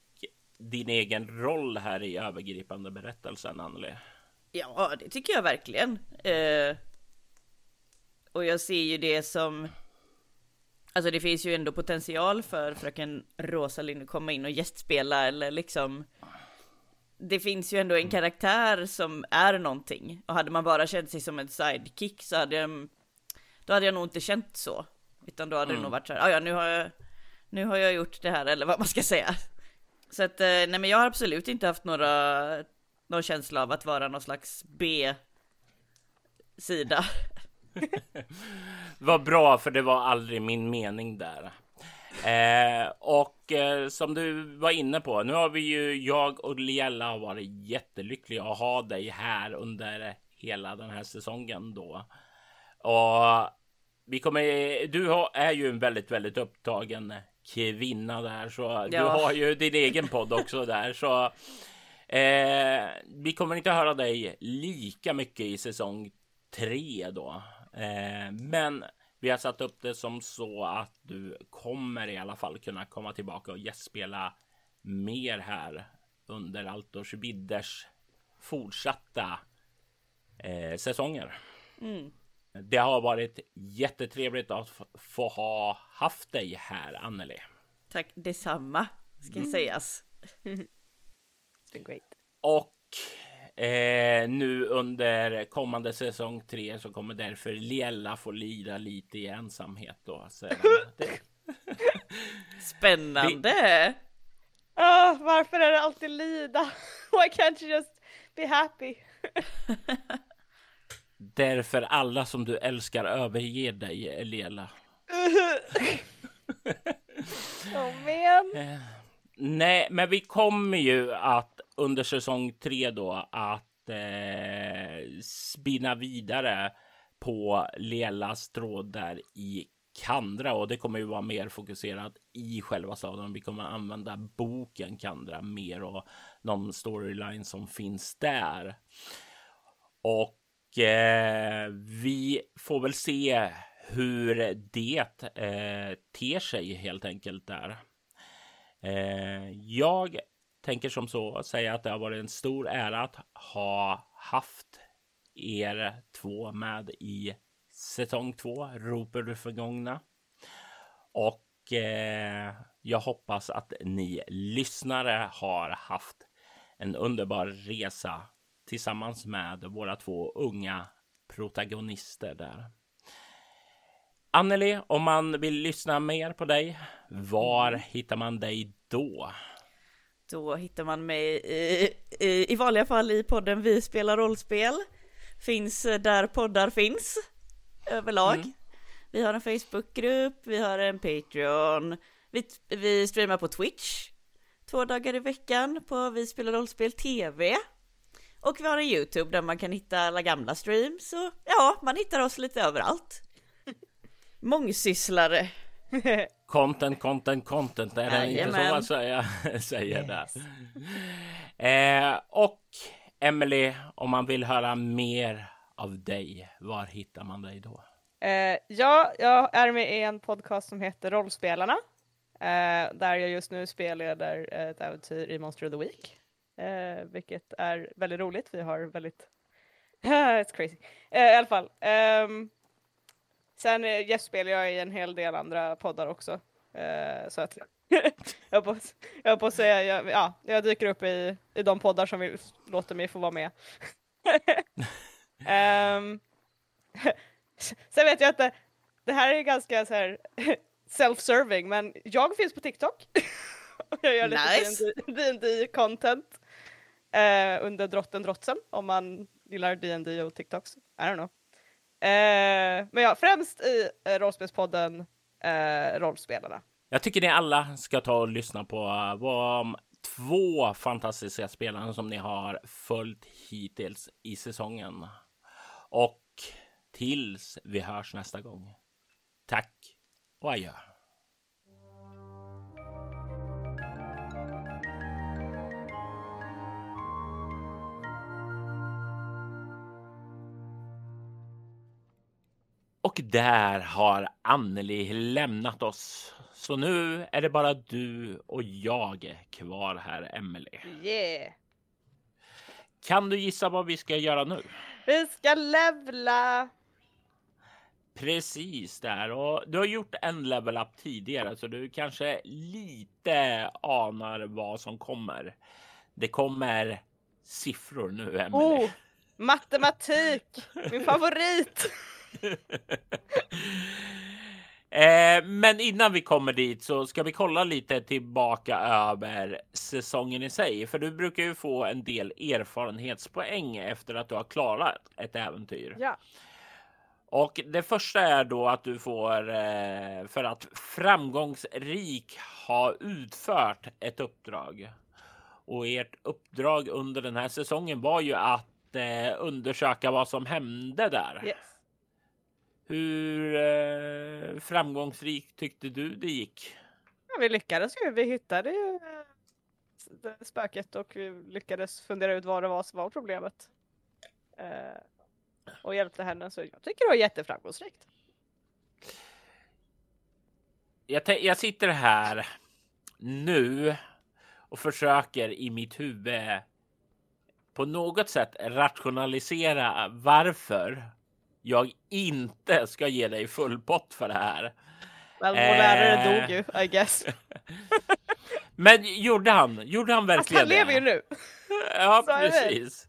din 0.57 0.89
egen 0.89 1.27
roll 1.27 1.77
här 1.77 2.03
i 2.03 2.17
övergripande 2.17 2.91
berättelsen, 2.91 3.59
Anneli? 3.59 3.93
Ja, 4.57 4.93
det 4.99 5.09
tycker 5.09 5.33
jag 5.33 5.41
verkligen. 5.41 5.99
Eh, 6.23 6.75
och 8.31 8.45
jag 8.45 8.61
ser 8.61 8.81
ju 8.81 8.97
det 8.97 9.23
som 9.23 9.67
Alltså 10.93 11.11
det 11.11 11.19
finns 11.19 11.45
ju 11.45 11.55
ändå 11.55 11.71
potential 11.71 12.43
för 12.43 12.73
fröken 12.73 13.23
Rosalind 13.37 14.01
att 14.01 14.07
komma 14.07 14.31
in 14.31 14.45
och 14.45 14.51
gästspela 14.51 15.27
eller 15.27 15.51
liksom 15.51 16.03
Det 17.17 17.39
finns 17.39 17.73
ju 17.73 17.79
ändå 17.79 17.95
en 17.95 18.09
karaktär 18.09 18.85
som 18.85 19.25
är 19.31 19.59
någonting 19.59 20.21
och 20.25 20.33
hade 20.33 20.51
man 20.51 20.63
bara 20.63 20.87
känt 20.87 21.09
sig 21.09 21.21
som 21.21 21.39
en 21.39 21.47
sidekick 21.47 22.23
så 22.23 22.35
hade 22.35 22.55
jag 22.55 22.87
Då 23.65 23.73
hade 23.73 23.85
jag 23.85 23.95
nog 23.95 24.03
inte 24.03 24.19
känt 24.19 24.57
så 24.57 24.85
Utan 25.27 25.49
då 25.49 25.57
hade 25.57 25.69
mm. 25.69 25.75
det 25.75 25.83
nog 25.83 25.91
varit 25.91 26.07
så 26.07 26.13
här, 26.13 26.27
ah, 26.27 26.29
ja 26.29 26.39
nu 26.39 26.51
har 26.51 26.65
jag 26.65 26.91
Nu 27.49 27.65
har 27.65 27.77
jag 27.77 27.93
gjort 27.93 28.21
det 28.21 28.31
här 28.31 28.45
eller 28.45 28.65
vad 28.65 28.79
man 28.79 28.87
ska 28.87 29.03
säga 29.03 29.35
Så 30.09 30.23
att, 30.23 30.41
eh, 30.41 30.45
nej 30.47 30.79
men 30.79 30.89
jag 30.89 30.97
har 30.97 31.05
absolut 31.05 31.47
inte 31.47 31.67
haft 31.67 31.83
några 31.83 32.63
Någon 33.07 33.23
känsla 33.23 33.63
av 33.63 33.71
att 33.71 33.85
vara 33.85 34.07
någon 34.07 34.21
slags 34.21 34.63
B 34.67 35.13
Sida 36.57 37.05
Vad 38.97 39.23
bra, 39.23 39.57
för 39.57 39.71
det 39.71 39.81
var 39.81 40.01
aldrig 40.01 40.41
min 40.41 40.69
mening 40.69 41.17
där. 41.17 41.51
Eh, 42.25 42.91
och 42.99 43.51
eh, 43.51 43.87
som 43.87 44.13
du 44.13 44.43
var 44.43 44.71
inne 44.71 45.01
på, 45.01 45.23
nu 45.23 45.33
har 45.33 45.49
vi 45.49 45.59
ju 45.59 45.93
jag 45.93 46.45
och 46.45 46.59
Liella 46.59 47.17
varit 47.17 47.49
jättelyckliga 47.49 48.43
att 48.43 48.59
ha 48.59 48.81
dig 48.81 49.09
här 49.09 49.53
under 49.53 50.15
hela 50.37 50.75
den 50.75 50.89
här 50.89 51.03
säsongen 51.03 51.73
då. 51.73 52.05
Och 52.77 53.49
vi 54.05 54.19
kommer, 54.19 54.87
du 54.87 55.07
har, 55.07 55.29
är 55.33 55.51
ju 55.51 55.69
en 55.69 55.79
väldigt, 55.79 56.11
väldigt 56.11 56.37
upptagen 56.37 57.13
kvinna 57.53 58.21
där, 58.21 58.49
så 58.49 58.61
ja. 58.61 58.87
du 58.87 58.99
har 58.99 59.31
ju 59.31 59.55
din 59.55 59.75
egen 59.75 60.07
podd 60.07 60.33
också 60.33 60.65
där, 60.65 60.93
så 60.93 61.31
eh, 62.07 62.89
vi 63.05 63.33
kommer 63.33 63.55
inte 63.55 63.71
höra 63.71 63.93
dig 63.93 64.35
lika 64.39 65.13
mycket 65.13 65.45
i 65.45 65.57
säsong 65.57 66.11
tre 66.49 67.09
då. 67.11 67.43
Eh, 67.73 68.31
men 68.31 68.83
vi 69.19 69.29
har 69.29 69.37
satt 69.37 69.61
upp 69.61 69.81
det 69.81 69.95
som 69.95 70.21
så 70.21 70.65
att 70.65 70.93
du 71.01 71.37
kommer 71.49 72.07
i 72.07 72.17
alla 72.17 72.35
fall 72.35 72.59
kunna 72.59 72.85
komma 72.85 73.13
tillbaka 73.13 73.51
och 73.51 73.57
gästspela 73.57 74.33
mer 74.81 75.39
här 75.39 75.87
under 76.25 76.65
Altors 76.65 77.13
Bidders 77.13 77.87
fortsatta 78.39 79.39
eh, 80.37 80.77
säsonger. 80.77 81.37
Mm. 81.81 82.11
Det 82.51 82.77
har 82.77 83.01
varit 83.01 83.39
jättetrevligt 83.53 84.51
att 84.51 84.69
få 84.93 85.27
ha 85.27 85.77
haft 85.89 86.31
dig 86.31 86.55
här, 86.59 86.93
Anneli. 86.93 87.37
Tack 87.89 88.07
detsamma, 88.15 88.87
ska 89.19 89.39
mm. 89.39 89.51
sägas. 89.51 90.03
great. 91.73 92.03
Och 92.41 92.73
eh, 93.63 94.29
nu 94.29 94.65
under 94.65 95.45
kommande 95.45 95.93
säsong 95.93 96.41
tre 96.47 96.79
så 96.79 96.91
kommer 96.91 97.13
därför 97.13 97.51
Liella 97.51 98.17
få 98.17 98.31
lida 98.31 98.77
lite 98.77 99.17
i 99.17 99.27
ensamhet 99.27 99.97
då. 100.03 100.27
Spännande! 102.61 103.53
Vi... 103.55 104.83
Oh, 104.83 105.23
varför 105.23 105.59
är 105.59 105.71
det 105.71 105.79
alltid 105.79 106.11
lida? 106.11 106.71
Why 107.11 107.29
can't 107.29 107.63
you 107.63 107.71
just 107.71 108.01
be 108.35 108.47
happy? 108.47 108.95
Därför 111.17 111.81
alla 111.81 112.25
som 112.25 112.45
du 112.45 112.57
älskar 112.57 113.05
överger 113.05 113.71
dig, 113.71 114.25
Lela. 114.25 114.69
oh 117.75 117.91
man. 118.05 118.79
Nej, 119.39 119.87
men 119.91 120.09
vi 120.09 120.19
kommer 120.19 120.77
ju 120.77 121.13
att 121.13 121.59
under 121.75 122.03
säsong 122.03 122.53
tre 122.53 122.91
då 122.91 123.27
att 123.31 123.89
eh, 123.89 125.19
spinna 125.21 125.95
vidare 125.95 126.71
på 127.19 127.67
Lelas 127.77 128.49
tråd 128.49 128.91
där 128.91 129.21
i 129.35 129.67
Kandra 130.05 130.53
och 130.53 130.67
det 130.67 130.77
kommer 130.77 130.99
ju 130.99 131.05
vara 131.05 131.21
mer 131.21 131.49
fokuserat 131.49 132.13
i 132.33 132.61
själva 132.61 132.95
staden. 132.95 133.33
Vi 133.33 133.41
kommer 133.41 133.63
använda 133.63 134.17
boken 134.17 134.97
Kandra 134.97 135.41
mer 135.41 135.83
och 135.83 136.07
de 136.41 136.73
storyline 136.73 137.45
som 137.45 137.67
finns 137.67 138.15
där. 138.15 138.75
Och 140.01 140.79
eh, 140.79 141.69
vi 142.01 142.41
får 142.59 142.79
väl 142.79 142.93
se 142.93 143.49
hur 143.87 144.55
det 144.71 144.99
eh, 145.35 145.97
ter 146.19 146.39
sig 146.39 146.73
helt 146.73 147.05
enkelt 147.05 147.47
där. 147.47 147.77
Eh, 148.87 149.51
jag 149.51 150.19
tänker 150.61 150.89
som 150.89 151.07
så 151.07 151.43
säga 151.43 151.73
att 151.73 151.83
det 151.83 151.89
har 151.89 151.99
varit 151.99 152.19
en 152.19 152.27
stor 152.27 152.67
ära 152.67 153.03
att 153.03 153.15
ha 153.53 154.07
haft 154.13 154.79
er 155.35 156.01
två 156.21 156.51
med 156.51 156.89
i 156.89 157.35
säsong 157.71 158.33
två, 158.33 158.67
Roper 158.67 159.21
du 159.21 159.35
förgångna. 159.35 159.99
Och 161.11 161.73
eh, 161.73 162.53
jag 162.81 162.99
hoppas 162.99 163.49
att 163.49 163.73
ni 163.81 164.23
lyssnare 164.27 165.29
har 165.33 165.69
haft 165.69 166.17
en 166.77 166.95
underbar 166.95 167.47
resa 167.47 168.21
tillsammans 168.65 169.25
med 169.25 169.63
våra 169.63 169.95
två 169.95 170.31
unga 170.31 170.85
protagonister 171.35 172.35
där. 172.35 172.71
Anneli, 174.31 174.79
om 174.87 175.03
man 175.03 175.41
vill 175.41 175.61
lyssna 175.61 175.99
mer 175.99 176.33
på 176.33 176.45
dig, 176.45 176.79
var 177.09 177.73
hittar 177.73 178.15
man 178.15 178.39
dig 178.39 178.76
då? 178.87 179.31
Då 180.29 180.55
hittar 180.55 180.83
man 180.83 181.05
mig 181.05 181.25
i, 181.25 181.93
i, 182.19 182.53
i 182.53 182.55
vanliga 182.55 182.85
fall 182.85 183.11
i 183.11 183.23
podden 183.23 183.61
Vi 183.61 183.81
spelar 183.81 184.17
rollspel. 184.17 184.75
Finns 185.39 185.83
där 185.83 186.27
poddar 186.27 186.69
finns 186.69 187.17
överlag. 187.85 188.35
Mm. 188.35 188.53
Vi 189.11 189.21
har 189.21 189.33
en 189.33 189.41
Facebookgrupp, 189.41 190.41
vi 190.43 190.57
har 190.57 190.79
en 190.79 190.99
Patreon, 190.99 191.97
vi, 192.31 192.43
vi 192.69 193.07
streamar 193.07 193.37
på 193.37 193.47
Twitch 193.47 194.09
två 194.69 194.85
dagar 194.85 195.15
i 195.15 195.19
veckan 195.19 195.83
på 195.87 196.09
Vi 196.09 196.27
spelar 196.27 196.51
rollspel 196.51 196.91
TV. 196.91 197.57
Och 198.41 198.59
vi 198.59 198.67
har 198.67 198.77
en 198.77 198.83
YouTube 198.83 199.31
där 199.31 199.41
man 199.41 199.57
kan 199.57 199.71
hitta 199.71 199.99
alla 199.99 200.21
gamla 200.21 200.55
streams 200.55 201.13
och 201.13 201.31
ja, 201.43 201.79
man 201.83 201.95
hittar 201.95 202.19
oss 202.19 202.37
lite 202.37 202.61
överallt. 202.61 203.21
Mångsysslare. 204.39 205.49
Content, 206.47 206.99
content, 206.99 207.45
content. 207.45 207.97
Är 207.97 208.09
det 208.09 208.31
inte 208.31 208.51
så 208.51 208.57
man 208.57 208.83
säger, 208.83 209.21
säger 209.59 209.99
yes. 209.99 210.33
där? 211.57 212.13
Eh, 212.13 212.19
och 212.29 212.61
Emily, 213.19 213.73
om 213.95 214.09
man 214.09 214.25
vill 214.25 214.43
höra 214.43 214.75
mer 214.75 215.51
av 215.75 215.99
dig, 215.99 216.49
var 216.59 216.85
hittar 216.85 217.23
man 217.23 217.41
dig 217.41 217.59
då? 217.59 217.83
Eh, 218.27 218.57
ja, 218.67 219.13
jag 219.19 219.49
är 219.53 219.71
med 219.71 219.97
i 219.97 220.01
en 220.01 220.19
podcast 220.19 220.69
som 220.69 220.81
heter 220.81 221.11
Rollspelarna. 221.11 221.77
Eh, 222.39 222.93
där 222.93 223.15
jag 223.15 223.29
just 223.29 223.51
nu 223.51 223.67
spelleder 223.67 224.53
ett 224.53 224.81
äventyr 224.81 225.29
i 225.29 225.39
Monster 225.39 225.65
of 225.65 225.71
the 225.71 225.77
Week. 225.77 226.19
Eh, 226.57 227.05
vilket 227.05 227.53
är 227.57 227.93
väldigt 227.95 228.19
roligt. 228.19 228.49
Vi 228.51 228.61
har 228.61 228.79
väldigt... 228.79 229.27
It's 230.03 230.55
crazy. 230.55 230.77
Eh, 231.11 231.23
I 231.23 231.35
alla 231.35 231.47
fall. 231.47 231.69
Um, 232.25 232.49
sen 233.57 233.83
eh, 233.83 234.09
gästspelar 234.09 234.51
jag 234.51 234.73
i 234.73 234.79
en 234.79 234.91
hel 234.91 235.15
del 235.15 235.35
andra 235.35 235.75
poddar 235.75 236.07
också. 236.07 236.39
Eh, 236.73 237.29
så 237.29 237.41
att 237.41 237.57
jag 238.49 238.63
på, 238.63 238.75
på 239.39 239.47
att 239.47 239.53
säga, 239.53 239.83
jag, 239.83 240.09
ja, 240.09 240.33
jag 240.43 240.63
dyker 240.63 240.85
upp 240.85 241.03
i, 241.03 241.37
i 241.53 241.63
de 241.63 241.79
poddar 241.79 242.05
som 242.05 242.19
vill 242.19 242.37
låta 242.65 242.95
mig 242.95 243.07
få 243.07 243.19
vara 243.19 243.31
med. 243.31 243.51
um, 245.97 246.19
sen 247.89 248.05
vet 248.05 248.21
jag 248.21 248.29
inte, 248.29 248.51
det 249.05 249.13
här 249.13 249.33
är 249.33 249.41
ganska 249.41 249.85
så 249.85 249.93
här 249.93 250.17
self-serving, 250.89 251.67
men 251.67 251.93
jag 252.03 252.37
finns 252.37 252.53
på 252.53 252.59
TikTok. 252.59 253.07
jag 254.01 254.15
gör 254.15 254.27
nice. 254.27 254.93
lite 254.95 255.11
D&D 255.11 255.67
content 255.67 256.39
eh, 257.11 257.65
under 257.65 257.87
drotten 257.87 258.23
drotsen 258.23 258.57
om 258.69 258.85
man 258.85 259.27
gillar 259.49 259.75
D&D 259.75 260.23
och 260.23 260.35
TikToks. 260.35 260.77
I 260.77 261.01
don't 261.01 261.13
know. 261.13 261.29
Eh, 261.99 262.87
men 262.91 263.03
ja, 263.03 263.15
främst 263.15 263.61
i 263.61 263.89
eh, 264.05 264.19
rollspelspodden 264.19 265.05
eh, 265.43 265.99
Rollspelarna. 265.99 266.61
Jag 266.89 267.03
tycker 267.03 267.21
ni 267.21 267.27
alla 267.27 267.77
ska 267.77 268.01
ta 268.01 268.17
och 268.17 268.27
lyssna 268.27 268.63
på 268.63 268.77
eh, 268.77 269.15
vad 269.15 269.79
två 270.15 270.73
fantastiska 270.73 271.47
spelare 271.47 271.93
som 271.93 272.09
ni 272.09 272.17
har 272.17 272.59
följt 272.63 273.25
hittills 273.49 274.09
i 274.23 274.35
säsongen. 274.35 275.07
Och 275.89 276.23
tills 276.91 277.57
vi 277.63 277.79
hörs 277.79 278.13
nästa 278.13 278.41
gång. 278.41 278.73
Tack 279.45 279.73
och 280.41 280.51
adjö. 280.51 280.71
Och 293.07 293.21
där 293.23 293.79
har 293.79 294.27
Anneli 294.41 295.13
lämnat 295.13 295.83
oss. 295.83 296.33
Så 296.53 296.75
nu 296.75 297.27
är 297.31 297.41
det 297.41 297.49
bara 297.49 297.73
du 297.73 298.37
och 298.47 298.63
jag 298.63 299.45
kvar 299.49 299.95
här, 299.95 300.35
Emelie. 300.35 300.79
Yeah. 301.03 301.53
Kan 303.07 303.29
du 303.29 303.39
gissa 303.39 303.69
vad 303.69 303.85
vi 303.85 303.97
ska 303.97 304.15
göra 304.15 304.43
nu? 304.43 304.63
Vi 305.05 305.27
ska 305.27 305.55
levla. 305.55 306.69
Precis 308.13 308.99
där 308.99 309.31
och 309.31 309.63
du 309.67 309.77
har 309.77 309.85
gjort 309.85 310.15
en 310.21 310.43
level 310.43 310.77
up 310.77 310.97
tidigare 311.03 311.55
så 311.55 311.67
du 311.67 311.89
kanske 311.89 312.41
lite 312.43 313.69
anar 313.81 314.39
vad 314.39 314.81
som 314.81 314.97
kommer. 314.97 315.55
Det 316.13 316.27
kommer 316.27 317.01
siffror 317.43 318.11
nu, 318.11 318.39
Emelie. 318.39 318.85
Oh, 318.85 318.89
matematik, 319.37 320.43
min 320.91 321.05
favorit. 321.05 321.91
eh, 324.89 325.43
men 325.45 325.79
innan 325.79 326.13
vi 326.13 326.21
kommer 326.21 326.53
dit 326.53 326.83
så 326.83 327.07
ska 327.07 327.23
vi 327.23 327.31
kolla 327.31 327.63
lite 327.63 328.01
tillbaka 328.01 328.77
över 328.79 329.61
säsongen 329.73 330.43
i 330.43 330.49
sig. 330.49 330.87
För 330.87 330.99
du 330.99 331.11
brukar 331.11 331.43
ju 331.43 331.55
få 331.55 331.85
en 331.85 332.03
del 332.03 332.31
erfarenhetspoäng 332.31 333.77
efter 333.77 334.15
att 334.15 334.29
du 334.29 334.35
har 334.35 334.43
klarat 334.43 335.01
ett 335.17 335.35
äventyr. 335.35 335.95
Ja. 335.99 336.17
Och 337.29 337.61
det 337.65 337.83
första 337.83 338.21
är 338.21 338.43
då 338.43 338.67
att 338.67 338.83
du 338.83 338.99
får 338.99 339.49
eh, 339.49 340.27
för 340.27 340.43
att 340.43 340.67
framgångsrik 340.95 342.37
ha 342.67 342.93
utfört 342.99 343.87
ett 343.99 344.19
uppdrag. 344.19 344.89
Och 345.65 345.87
ert 345.87 346.15
uppdrag 346.23 346.87
under 346.87 347.21
den 347.21 347.35
här 347.35 347.47
säsongen 347.47 348.01
var 348.01 348.21
ju 348.21 348.33
att 348.33 348.95
eh, 348.95 349.35
undersöka 349.39 350.11
vad 350.11 350.27
som 350.27 350.45
hände 350.45 351.09
där. 351.09 351.41
Yes. 351.45 351.57
Hur 352.87 353.55
eh, 353.55 354.59
framgångsrikt 354.59 355.55
tyckte 355.55 355.89
du 355.89 356.15
det 356.15 356.27
gick? 356.27 356.75
Ja, 357.27 357.35
vi 357.39 357.49
lyckades 357.49 357.93
ju. 358.05 358.11
Vi 358.11 358.23
hittade 358.23 358.69
ju 358.69 358.99
eh, 360.23 360.31
spöket 360.41 360.95
och 360.95 361.15
vi 361.15 361.29
lyckades 361.29 362.01
fundera 362.01 362.33
ut 362.33 362.45
vad 362.45 362.63
det 362.63 362.67
var 362.67 362.83
som 362.83 362.97
var 362.97 363.09
problemet. 363.09 363.69
Eh, 364.57 365.01
och 365.81 365.95
hjälpte 365.95 366.23
henne 366.23 366.51
så 366.51 366.61
jag 366.61 366.81
tycker 366.81 367.05
det 367.05 367.09
var 367.09 367.15
jätteframgångsrikt. 367.15 368.07
Jag, 371.05 371.43
jag 371.43 371.57
sitter 371.57 371.87
här 371.87 372.47
nu 373.17 373.95
och 374.69 374.79
försöker 374.79 375.49
i 375.49 375.69
mitt 375.69 375.99
huvud 375.99 376.59
på 377.73 377.85
något 377.85 378.29
sätt 378.29 378.55
rationalisera 378.59 380.07
varför 380.07 381.16
jag 381.67 381.91
inte 382.09 382.87
ska 382.87 383.07
ge 383.07 383.27
dig 383.27 383.47
full 383.47 383.79
pott 383.79 384.13
för 384.13 384.27
det 384.27 384.33
här. 384.33 384.73
Väl, 385.41 385.53
vår 385.55 385.77
lärare 385.77 386.23
Eh. 386.23 386.41
dog 386.41 386.49
ju, 386.75 386.83
I 386.83 386.87
guess. 386.87 387.25
Men 388.75 389.21
gjorde 389.21 389.51
han? 389.51 389.81
Gjorde 389.87 390.13
han 390.13 390.25
verkligen 390.25 390.59
han 390.59 390.69
lever 390.69 390.93
ju 390.93 390.99
nu. 390.99 391.21
Ja, 391.95 392.23
Så 392.25 392.31
precis. 392.37 393.07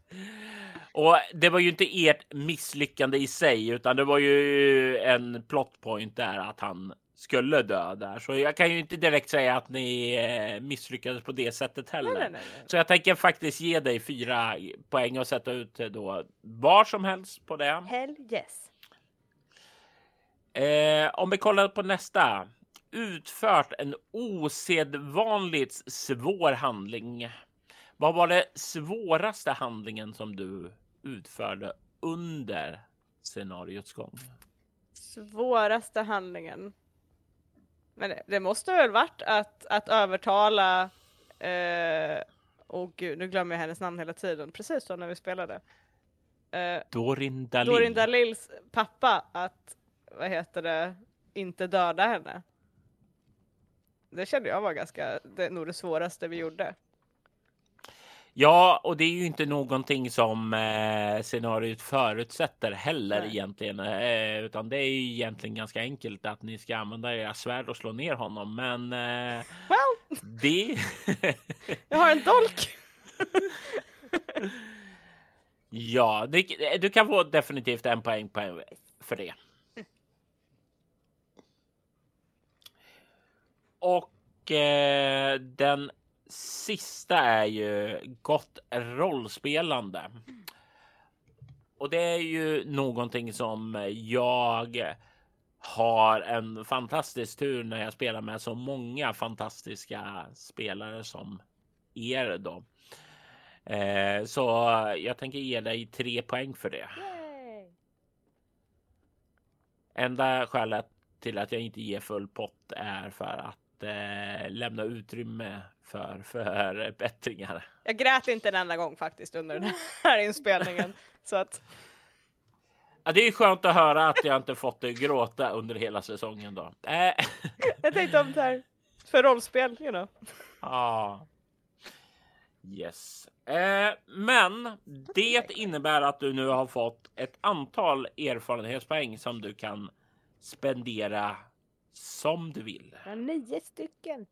Och 0.91 1.15
det 1.33 1.49
var 1.49 1.59
ju 1.59 1.69
inte 1.69 2.07
ert 2.07 2.33
misslyckande 2.33 3.17
i 3.17 3.27
sig, 3.27 3.69
utan 3.69 3.95
det 3.95 4.03
var 4.03 4.17
ju 4.17 4.97
en 4.97 5.43
plot 5.47 5.81
point 5.81 6.15
där 6.15 6.37
att 6.37 6.59
han 6.59 6.93
skulle 7.19 7.61
dö 7.61 7.95
där. 7.95 8.19
Så 8.19 8.35
jag 8.35 8.57
kan 8.57 8.71
ju 8.71 8.79
inte 8.79 8.95
direkt 8.95 9.29
säga 9.29 9.57
att 9.57 9.69
ni 9.69 10.15
eh, 10.15 10.61
misslyckades 10.61 11.23
på 11.23 11.31
det 11.31 11.51
sättet 11.51 11.89
heller. 11.89 12.13
Nej, 12.13 12.29
nej, 12.31 12.31
nej. 12.31 12.63
Så 12.67 12.77
jag 12.77 12.87
tänker 12.87 13.15
faktiskt 13.15 13.61
ge 13.61 13.79
dig 13.79 13.99
fyra 13.99 14.55
poäng 14.89 15.19
och 15.19 15.27
sätta 15.27 15.51
ut 15.51 15.75
då 15.91 16.23
var 16.41 16.85
som 16.85 17.03
helst 17.03 17.45
på 17.45 17.57
det. 17.57 17.83
Hell 17.87 18.15
yes. 18.31 18.71
Eh, 20.53 21.09
om 21.13 21.29
vi 21.29 21.37
kollar 21.37 21.67
på 21.67 21.81
nästa. 21.81 22.47
Utfört 22.91 23.73
en 23.77 23.95
osedvanligt 24.11 25.91
svår 25.91 26.51
handling. 26.51 27.29
Vad 27.97 28.15
var 28.15 28.27
det 28.27 28.45
svåraste 28.55 29.51
handlingen 29.51 30.13
som 30.13 30.35
du 30.35 30.71
utförde 31.03 31.73
under 31.99 32.79
scenariots 33.21 33.93
gång? 33.93 34.19
Svåraste 34.93 36.01
handlingen. 36.01 36.73
Men 37.99 38.13
det, 38.27 38.39
måste 38.39 38.71
väl 38.71 38.91
varit 38.91 39.21
att, 39.21 39.65
att 39.65 39.89
övertala 39.89 40.89
eh, 41.39 42.23
Åh 42.67 42.89
gud, 42.95 43.17
nu 43.17 43.27
glömmer 43.27 43.55
jag 43.55 43.61
hennes 43.61 43.79
namn 43.79 43.99
hela 43.99 44.13
tiden. 44.13 44.51
Precis 44.51 44.83
så 44.83 44.95
när 44.95 45.07
vi 45.07 45.15
spelade. 45.15 45.61
Eh, 46.51 46.81
Dorin 46.89 47.47
Dahlin. 47.47 47.73
Dorin 47.73 47.93
Dalils 47.93 48.49
pappa 48.71 49.25
att, 49.31 49.77
vad 50.11 50.29
heter 50.29 50.61
det, 50.61 50.95
inte 51.33 51.67
döda 51.67 52.07
henne. 52.07 52.41
Det 54.09 54.25
kände 54.25 54.49
jag 54.49 54.61
var 54.61 54.73
ganska, 54.73 55.19
det 55.23 55.49
nog 55.49 55.67
det 55.67 55.73
svåraste 55.73 56.27
vi 56.27 56.35
gjorde. 56.35 56.75
Ja, 58.33 58.81
och 58.83 58.97
det 58.97 59.03
är 59.03 59.09
ju 59.09 59.25
inte 59.25 59.45
någonting 59.45 60.11
som 60.11 60.53
eh, 60.53 61.21
scenariot 61.21 61.81
förutsätter 61.81 62.71
heller 62.71 63.19
Nej. 63.19 63.29
egentligen, 63.29 63.79
eh, 63.79 64.39
utan 64.39 64.69
det 64.69 64.77
är 64.77 64.89
ju 64.89 65.11
egentligen 65.13 65.55
ganska 65.55 65.81
enkelt 65.81 66.25
att 66.25 66.41
ni 66.41 66.57
ska 66.57 66.77
använda 66.77 67.15
era 67.15 67.33
svärd 67.33 67.69
och 67.69 67.77
slå 67.77 67.91
ner 67.91 68.13
honom. 68.13 68.55
Men 68.55 68.93
eh, 68.93 69.45
Well, 69.69 70.19
det. 70.21 70.77
jag 71.89 71.97
har 71.97 72.11
en 72.11 72.23
dolk! 72.23 72.69
ja, 75.69 76.25
det, 76.29 76.77
du 76.81 76.89
kan 76.89 77.07
få 77.07 77.23
definitivt 77.23 77.85
en 77.85 78.01
poäng 78.01 78.29
på, 78.29 78.61
för 78.99 79.15
det. 79.15 79.33
Och 83.79 84.51
eh, 84.51 85.39
den 85.39 85.91
sista 86.29 87.17
är 87.17 87.45
ju 87.45 87.99
gott 88.21 88.59
rollspelande. 88.71 90.11
Och 91.77 91.89
det 91.89 92.01
är 92.01 92.17
ju 92.17 92.65
någonting 92.65 93.33
som 93.33 93.87
jag 93.93 94.95
har 95.59 96.21
en 96.21 96.65
fantastisk 96.65 97.39
tur 97.39 97.63
när 97.63 97.83
jag 97.83 97.93
spelar 97.93 98.21
med 98.21 98.41
så 98.41 98.55
många 98.55 99.13
fantastiska 99.13 100.25
spelare 100.33 101.03
som 101.03 101.41
er 101.93 102.37
då. 102.37 102.63
Eh, 103.73 104.25
så 104.25 104.43
jag 104.97 105.17
tänker 105.17 105.39
ge 105.39 105.61
dig 105.61 105.85
tre 105.85 106.21
poäng 106.21 106.53
för 106.53 106.69
det. 106.69 106.89
Yay. 106.97 107.19
Enda 109.95 110.47
skälet 110.47 110.87
till 111.19 111.37
att 111.37 111.51
jag 111.51 111.61
inte 111.61 111.81
ger 111.81 111.99
full 111.99 112.27
pott 112.27 112.71
är 112.75 113.09
för 113.09 113.25
att 113.25 113.83
eh, 113.83 114.51
lämna 114.51 114.83
utrymme 114.83 115.61
för 115.89 116.21
förbättringar. 116.25 117.67
Jag 117.83 117.97
grät 117.97 118.27
inte 118.27 118.49
en 118.49 118.55
enda 118.55 118.77
gång 118.77 118.95
faktiskt 118.95 119.35
under 119.35 119.59
den 119.59 119.71
här 120.03 120.19
inspelningen. 120.19 120.93
Så 121.23 121.35
att, 121.35 121.61
Ja, 123.03 123.11
det 123.11 123.27
är 123.27 123.31
skönt 123.31 123.65
att 123.65 123.75
höra 123.75 124.07
att 124.09 124.23
jag 124.23 124.37
inte 124.37 124.55
fått 124.55 124.81
gråta 124.81 125.49
under 125.49 125.75
hela 125.75 126.01
säsongen 126.01 126.55
då. 126.55 126.73
Eh, 126.81 127.13
jag 127.81 127.93
tänkte 127.93 128.19
om 128.19 128.31
det 128.31 128.41
här, 128.41 128.63
för 129.05 129.23
rollspel, 129.23 129.77
you 129.79 129.91
know. 129.91 130.07
Ja. 130.61 131.27
Yes. 132.63 133.27
Eh, 133.45 133.93
men 134.05 134.77
det 135.15 135.51
innebär 135.51 136.01
att 136.01 136.19
du 136.19 136.33
nu 136.33 136.47
har 136.47 136.67
fått 136.67 137.09
ett 137.15 137.37
antal 137.41 138.05
erfarenhetspoäng 138.05 139.17
som 139.17 139.41
du 139.41 139.53
kan 139.53 139.89
spendera 140.41 141.35
som 141.93 142.53
du 142.53 142.63
vill. 142.63 142.95
Nio 143.15 143.61
stycken. 143.61 144.25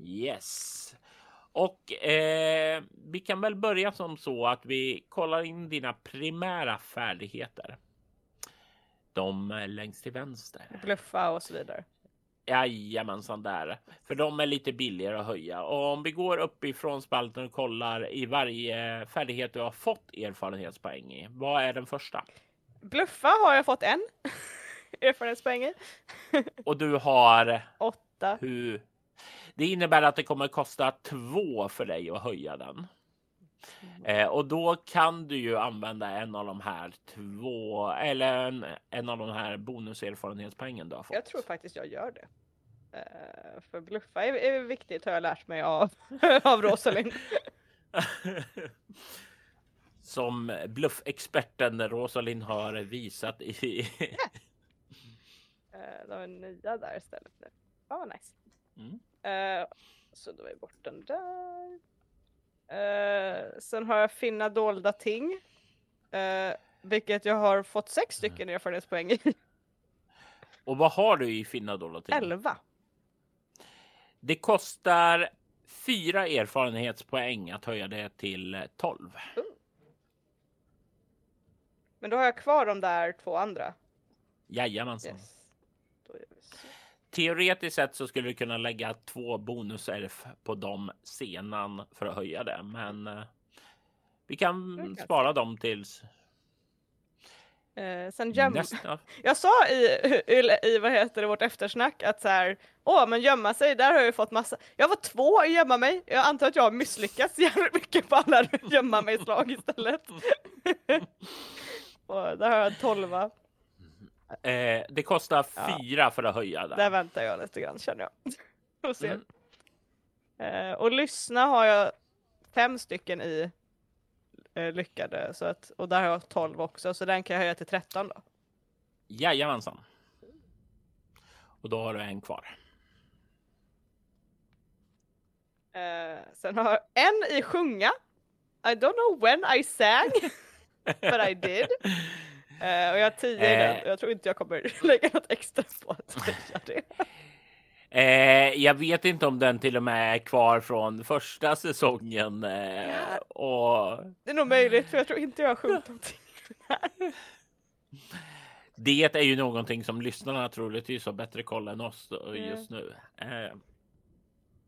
Yes. 0.00 0.96
Och 1.52 1.92
eh, 1.92 2.82
vi 3.10 3.20
kan 3.20 3.40
väl 3.40 3.54
börja 3.54 3.92
som 3.92 4.16
så 4.16 4.46
att 4.46 4.66
vi 4.66 5.06
kollar 5.08 5.42
in 5.42 5.68
dina 5.68 5.92
primära 5.92 6.78
färdigheter. 6.78 7.76
De 9.12 9.50
är 9.50 9.66
längst 9.66 10.02
till 10.02 10.12
vänster. 10.12 10.62
Bluffa 10.82 11.30
och 11.30 11.42
så 11.42 11.54
vidare. 11.54 11.84
Jajamensan 12.46 13.42
där. 13.42 13.80
För 14.04 14.14
de 14.14 14.40
är 14.40 14.46
lite 14.46 14.72
billigare 14.72 15.16
att 15.18 15.26
höja. 15.26 15.62
Och 15.62 15.92
om 15.92 16.02
vi 16.02 16.12
går 16.12 16.38
uppifrån 16.38 17.02
spalten 17.02 17.44
och 17.44 17.52
kollar 17.52 18.12
i 18.14 18.26
varje 18.26 19.06
färdighet 19.06 19.52
du 19.52 19.60
har 19.60 19.70
fått 19.70 20.14
erfarenhetspoäng 20.16 21.12
i. 21.12 21.26
Vad 21.30 21.62
är 21.62 21.72
den 21.72 21.86
första? 21.86 22.24
Bluffa 22.80 23.28
har 23.28 23.54
jag 23.54 23.64
fått 23.64 23.82
en 23.82 24.06
erfarenhetspoäng 25.00 25.64
i. 25.64 25.74
Och 26.64 26.76
du 26.76 26.96
har 26.96 27.62
Åtta. 27.78 28.38
hur? 28.40 28.82
Det 29.54 29.66
innebär 29.66 30.02
att 30.02 30.16
det 30.16 30.22
kommer 30.22 30.48
kosta 30.48 30.90
två 30.90 31.68
för 31.68 31.84
dig 31.84 32.10
att 32.10 32.22
höja 32.22 32.56
den. 32.56 32.86
Eh, 34.04 34.26
och 34.26 34.48
då 34.48 34.76
kan 34.76 35.28
du 35.28 35.36
ju 35.36 35.56
använda 35.56 36.10
en 36.10 36.34
av 36.34 36.46
de 36.46 36.60
här 36.60 36.94
två 37.04 37.90
eller 37.90 38.46
en, 38.46 38.66
en 38.90 39.08
av 39.08 39.18
de 39.18 39.30
här 39.30 39.56
bonuserfarenhetspoängen 39.56 40.88
du 40.88 40.96
har 40.96 41.02
fått. 41.02 41.14
Jag 41.14 41.26
tror 41.26 41.42
faktiskt 41.42 41.76
jag 41.76 41.86
gör 41.86 42.12
det. 42.12 42.28
Eh, 42.98 43.60
för 43.70 43.80
bluffa 43.80 44.24
är, 44.24 44.34
är 44.34 44.60
viktigt 44.60 45.04
har 45.04 45.12
jag 45.12 45.22
lärt 45.22 45.48
mig 45.48 45.62
av, 45.62 45.90
av 46.42 46.62
Rosalind. 46.62 47.12
Som 50.02 50.58
bluffexperten 50.66 51.88
Rosalind 51.88 52.42
har 52.42 52.72
visat 52.72 53.42
i 53.42 53.88
Uh, 55.74 56.08
de 56.08 56.14
är 56.14 56.26
nya 56.26 56.76
där 56.76 56.96
istället 56.96 57.32
nu. 57.38 57.46
Ja, 57.88 57.98
vad 57.98 58.08
nice. 58.08 58.32
Mm. 58.76 59.00
Eh, 59.24 59.66
så 60.12 60.32
då 60.32 60.44
är 60.44 60.48
vi 60.48 60.56
bort 60.56 60.78
den 60.82 61.04
där. 61.04 61.78
Eh, 62.68 63.58
sen 63.58 63.86
har 63.86 63.96
jag 63.96 64.12
finna 64.12 64.48
dolda 64.48 64.92
ting. 64.92 65.40
Uh, 66.14 66.54
vilket 66.82 67.24
jag 67.24 67.34
har 67.34 67.62
fått 67.62 67.88
sex 67.88 68.16
stycken 68.16 68.48
erfarenhetspoäng 68.48 69.10
i. 69.10 69.18
Och 70.64 70.76
vad 70.76 70.92
har 70.92 71.16
du 71.16 71.34
i 71.34 71.44
finna 71.44 71.76
dollar 71.76 72.00
till? 72.00 72.14
Elva. 72.14 72.56
Det 74.20 74.36
kostar 74.36 75.30
fyra 75.66 76.26
erfarenhetspoäng 76.26 77.50
att 77.50 77.64
höja 77.64 77.88
det 77.88 78.16
till 78.16 78.66
12. 78.76 79.10
Men 81.98 82.10
då 82.10 82.16
har 82.16 82.24
jag 82.24 82.36
kvar 82.36 82.66
de 82.66 82.80
där 82.80 83.12
två 83.12 83.36
andra. 83.36 83.74
Jajamensan. 84.46 85.16
Yes. 85.16 85.36
Då 86.06 86.12
gör 86.12 86.26
vi 86.28 86.42
så. 86.42 86.56
Teoretiskt 87.14 87.76
sett 87.76 87.94
så 87.94 88.06
skulle 88.06 88.28
du 88.28 88.34
kunna 88.34 88.56
lägga 88.56 88.94
två 88.94 89.38
bonuserf 89.38 90.24
på 90.44 90.54
dem 90.54 90.90
senan 91.02 91.82
för 91.92 92.06
att 92.06 92.14
höja 92.14 92.44
det, 92.44 92.62
men 92.62 93.06
eh, 93.06 93.22
vi 94.26 94.36
kan 94.36 94.96
spara 94.96 95.32
dem 95.32 95.56
tills 95.56 96.02
Eh, 97.76 98.10
sen 98.12 98.32
göm... 98.32 98.52
nästa. 98.52 98.98
Jag 99.22 99.36
sa 99.36 99.66
i, 99.66 99.84
i, 100.26 100.58
i 100.62 100.78
vad 100.78 100.92
heter 100.92 101.20
det, 101.20 101.26
vårt 101.26 101.42
eftersnack 101.42 102.02
att 102.02 102.20
så 102.20 102.28
här, 102.28 102.56
åh 102.84 103.08
men 103.08 103.20
gömma 103.20 103.54
sig, 103.54 103.74
där 103.74 103.90
har 103.90 103.98
jag 103.98 104.06
ju 104.06 104.12
fått 104.12 104.30
massa, 104.30 104.56
jag 104.76 104.88
var 104.88 104.96
två 104.96 105.44
i 105.44 105.48
gömma 105.48 105.78
mig, 105.78 106.02
jag 106.06 106.26
antar 106.26 106.46
att 106.46 106.56
jag 106.56 106.62
har 106.62 106.70
misslyckats 106.70 107.38
jävligt 107.38 107.74
mycket 107.74 108.08
på 108.08 108.16
alla 108.16 108.44
gömma 108.70 109.02
mig 109.02 109.18
slag 109.18 109.50
istället. 109.50 110.02
Och 112.06 112.38
där 112.38 112.50
har 112.50 112.58
jag 112.58 112.66
en 112.66 112.74
tolva, 112.80 113.30
Eh, 114.42 114.84
det 114.88 115.02
kostar 115.02 115.46
Ja. 115.56 115.78
fyra 115.82 116.10
för 116.10 116.22
att 116.22 116.34
höja 116.34 116.66
där 116.66 116.76
den. 116.76 116.92
väntar 116.92 117.22
jag 117.22 117.40
lite 117.40 117.60
grann 117.60 117.78
känner 117.78 118.08
jag. 118.22 118.34
Och. 118.90 119.04
Mm. 119.04 119.24
Eh, 120.38 120.72
och 120.72 120.92
lyssna 120.92 121.44
har 121.46 121.64
jag 121.64 121.92
fem 122.54 122.78
stycken 122.78 123.20
i 123.22 123.50
eh, 124.54 124.72
lyckade, 124.72 125.34
så 125.34 125.44
att, 125.44 125.70
och 125.76 125.88
där 125.88 126.02
har 126.02 126.08
jag 126.08 126.28
tolv 126.28 126.60
också, 126.60 126.94
så 126.94 127.04
den 127.04 127.22
kan 127.22 127.34
jag 127.34 127.40
höja 127.40 127.54
till 127.54 127.66
13 127.66 128.08
då. 128.08 128.22
Jajamensan. 129.06 129.80
Och 131.60 131.68
då 131.70 131.82
har 131.82 131.94
du 131.94 132.00
en 132.02 132.20
kvar. 132.20 132.58
Eh, 135.72 136.18
sen 136.34 136.58
har 136.58 136.70
jag 136.70 136.80
en 137.04 137.38
i 137.38 137.42
sjunga. 137.42 137.92
I 138.66 138.68
don't 138.74 138.92
know 138.94 139.20
when 139.20 139.44
I 139.58 139.64
sang. 139.64 140.10
but 140.84 141.28
I 141.28 141.34
did. 141.34 141.66
Uh, 142.62 142.92
och 142.92 142.98
jag 142.98 143.04
har 143.04 143.10
10 143.10 143.32
i 143.32 143.56
den 143.56 143.82
och 143.82 143.88
jag 143.88 143.98
tror 143.98 144.12
inte 144.12 144.28
jag 144.28 144.36
kommer 144.36 144.72
lägga 144.86 145.10
något 145.12 145.32
extra 145.32 145.64
på 145.86 145.92
att 145.92 146.14
höja 146.24 146.60
det. 146.66 146.82
Eh, 147.96 148.62
jag 148.62 148.74
vet 148.74 149.04
inte 149.04 149.26
om 149.26 149.38
den 149.38 149.58
till 149.58 149.76
och 149.76 149.82
med 149.82 150.14
är 150.14 150.18
kvar 150.18 150.60
från 150.60 151.04
första 151.04 151.56
säsongen. 151.56 152.44
Eh, 152.44 152.90
ja. 152.90 153.18
och... 153.18 154.04
Det 154.24 154.30
är 154.30 154.34
nog 154.34 154.48
möjligt, 154.48 154.86
för 154.86 154.98
jag 154.98 155.06
tror 155.06 155.18
inte 155.18 155.42
jag 155.42 155.48
har 155.48 155.56
sjunkit 155.56 155.88
någonting. 155.88 156.16
det 158.76 159.14
är 159.14 159.22
ju 159.22 159.36
någonting 159.36 159.84
som 159.84 160.02
lyssnarna 160.02 160.48
troligtvis 160.48 161.06
har 161.06 161.12
bättre 161.12 161.42
koll 161.42 161.68
än 161.68 161.80
oss 161.80 162.10
just 162.34 162.70
mm. 162.70 162.82
nu. 162.82 162.94
Eh. 163.16 163.52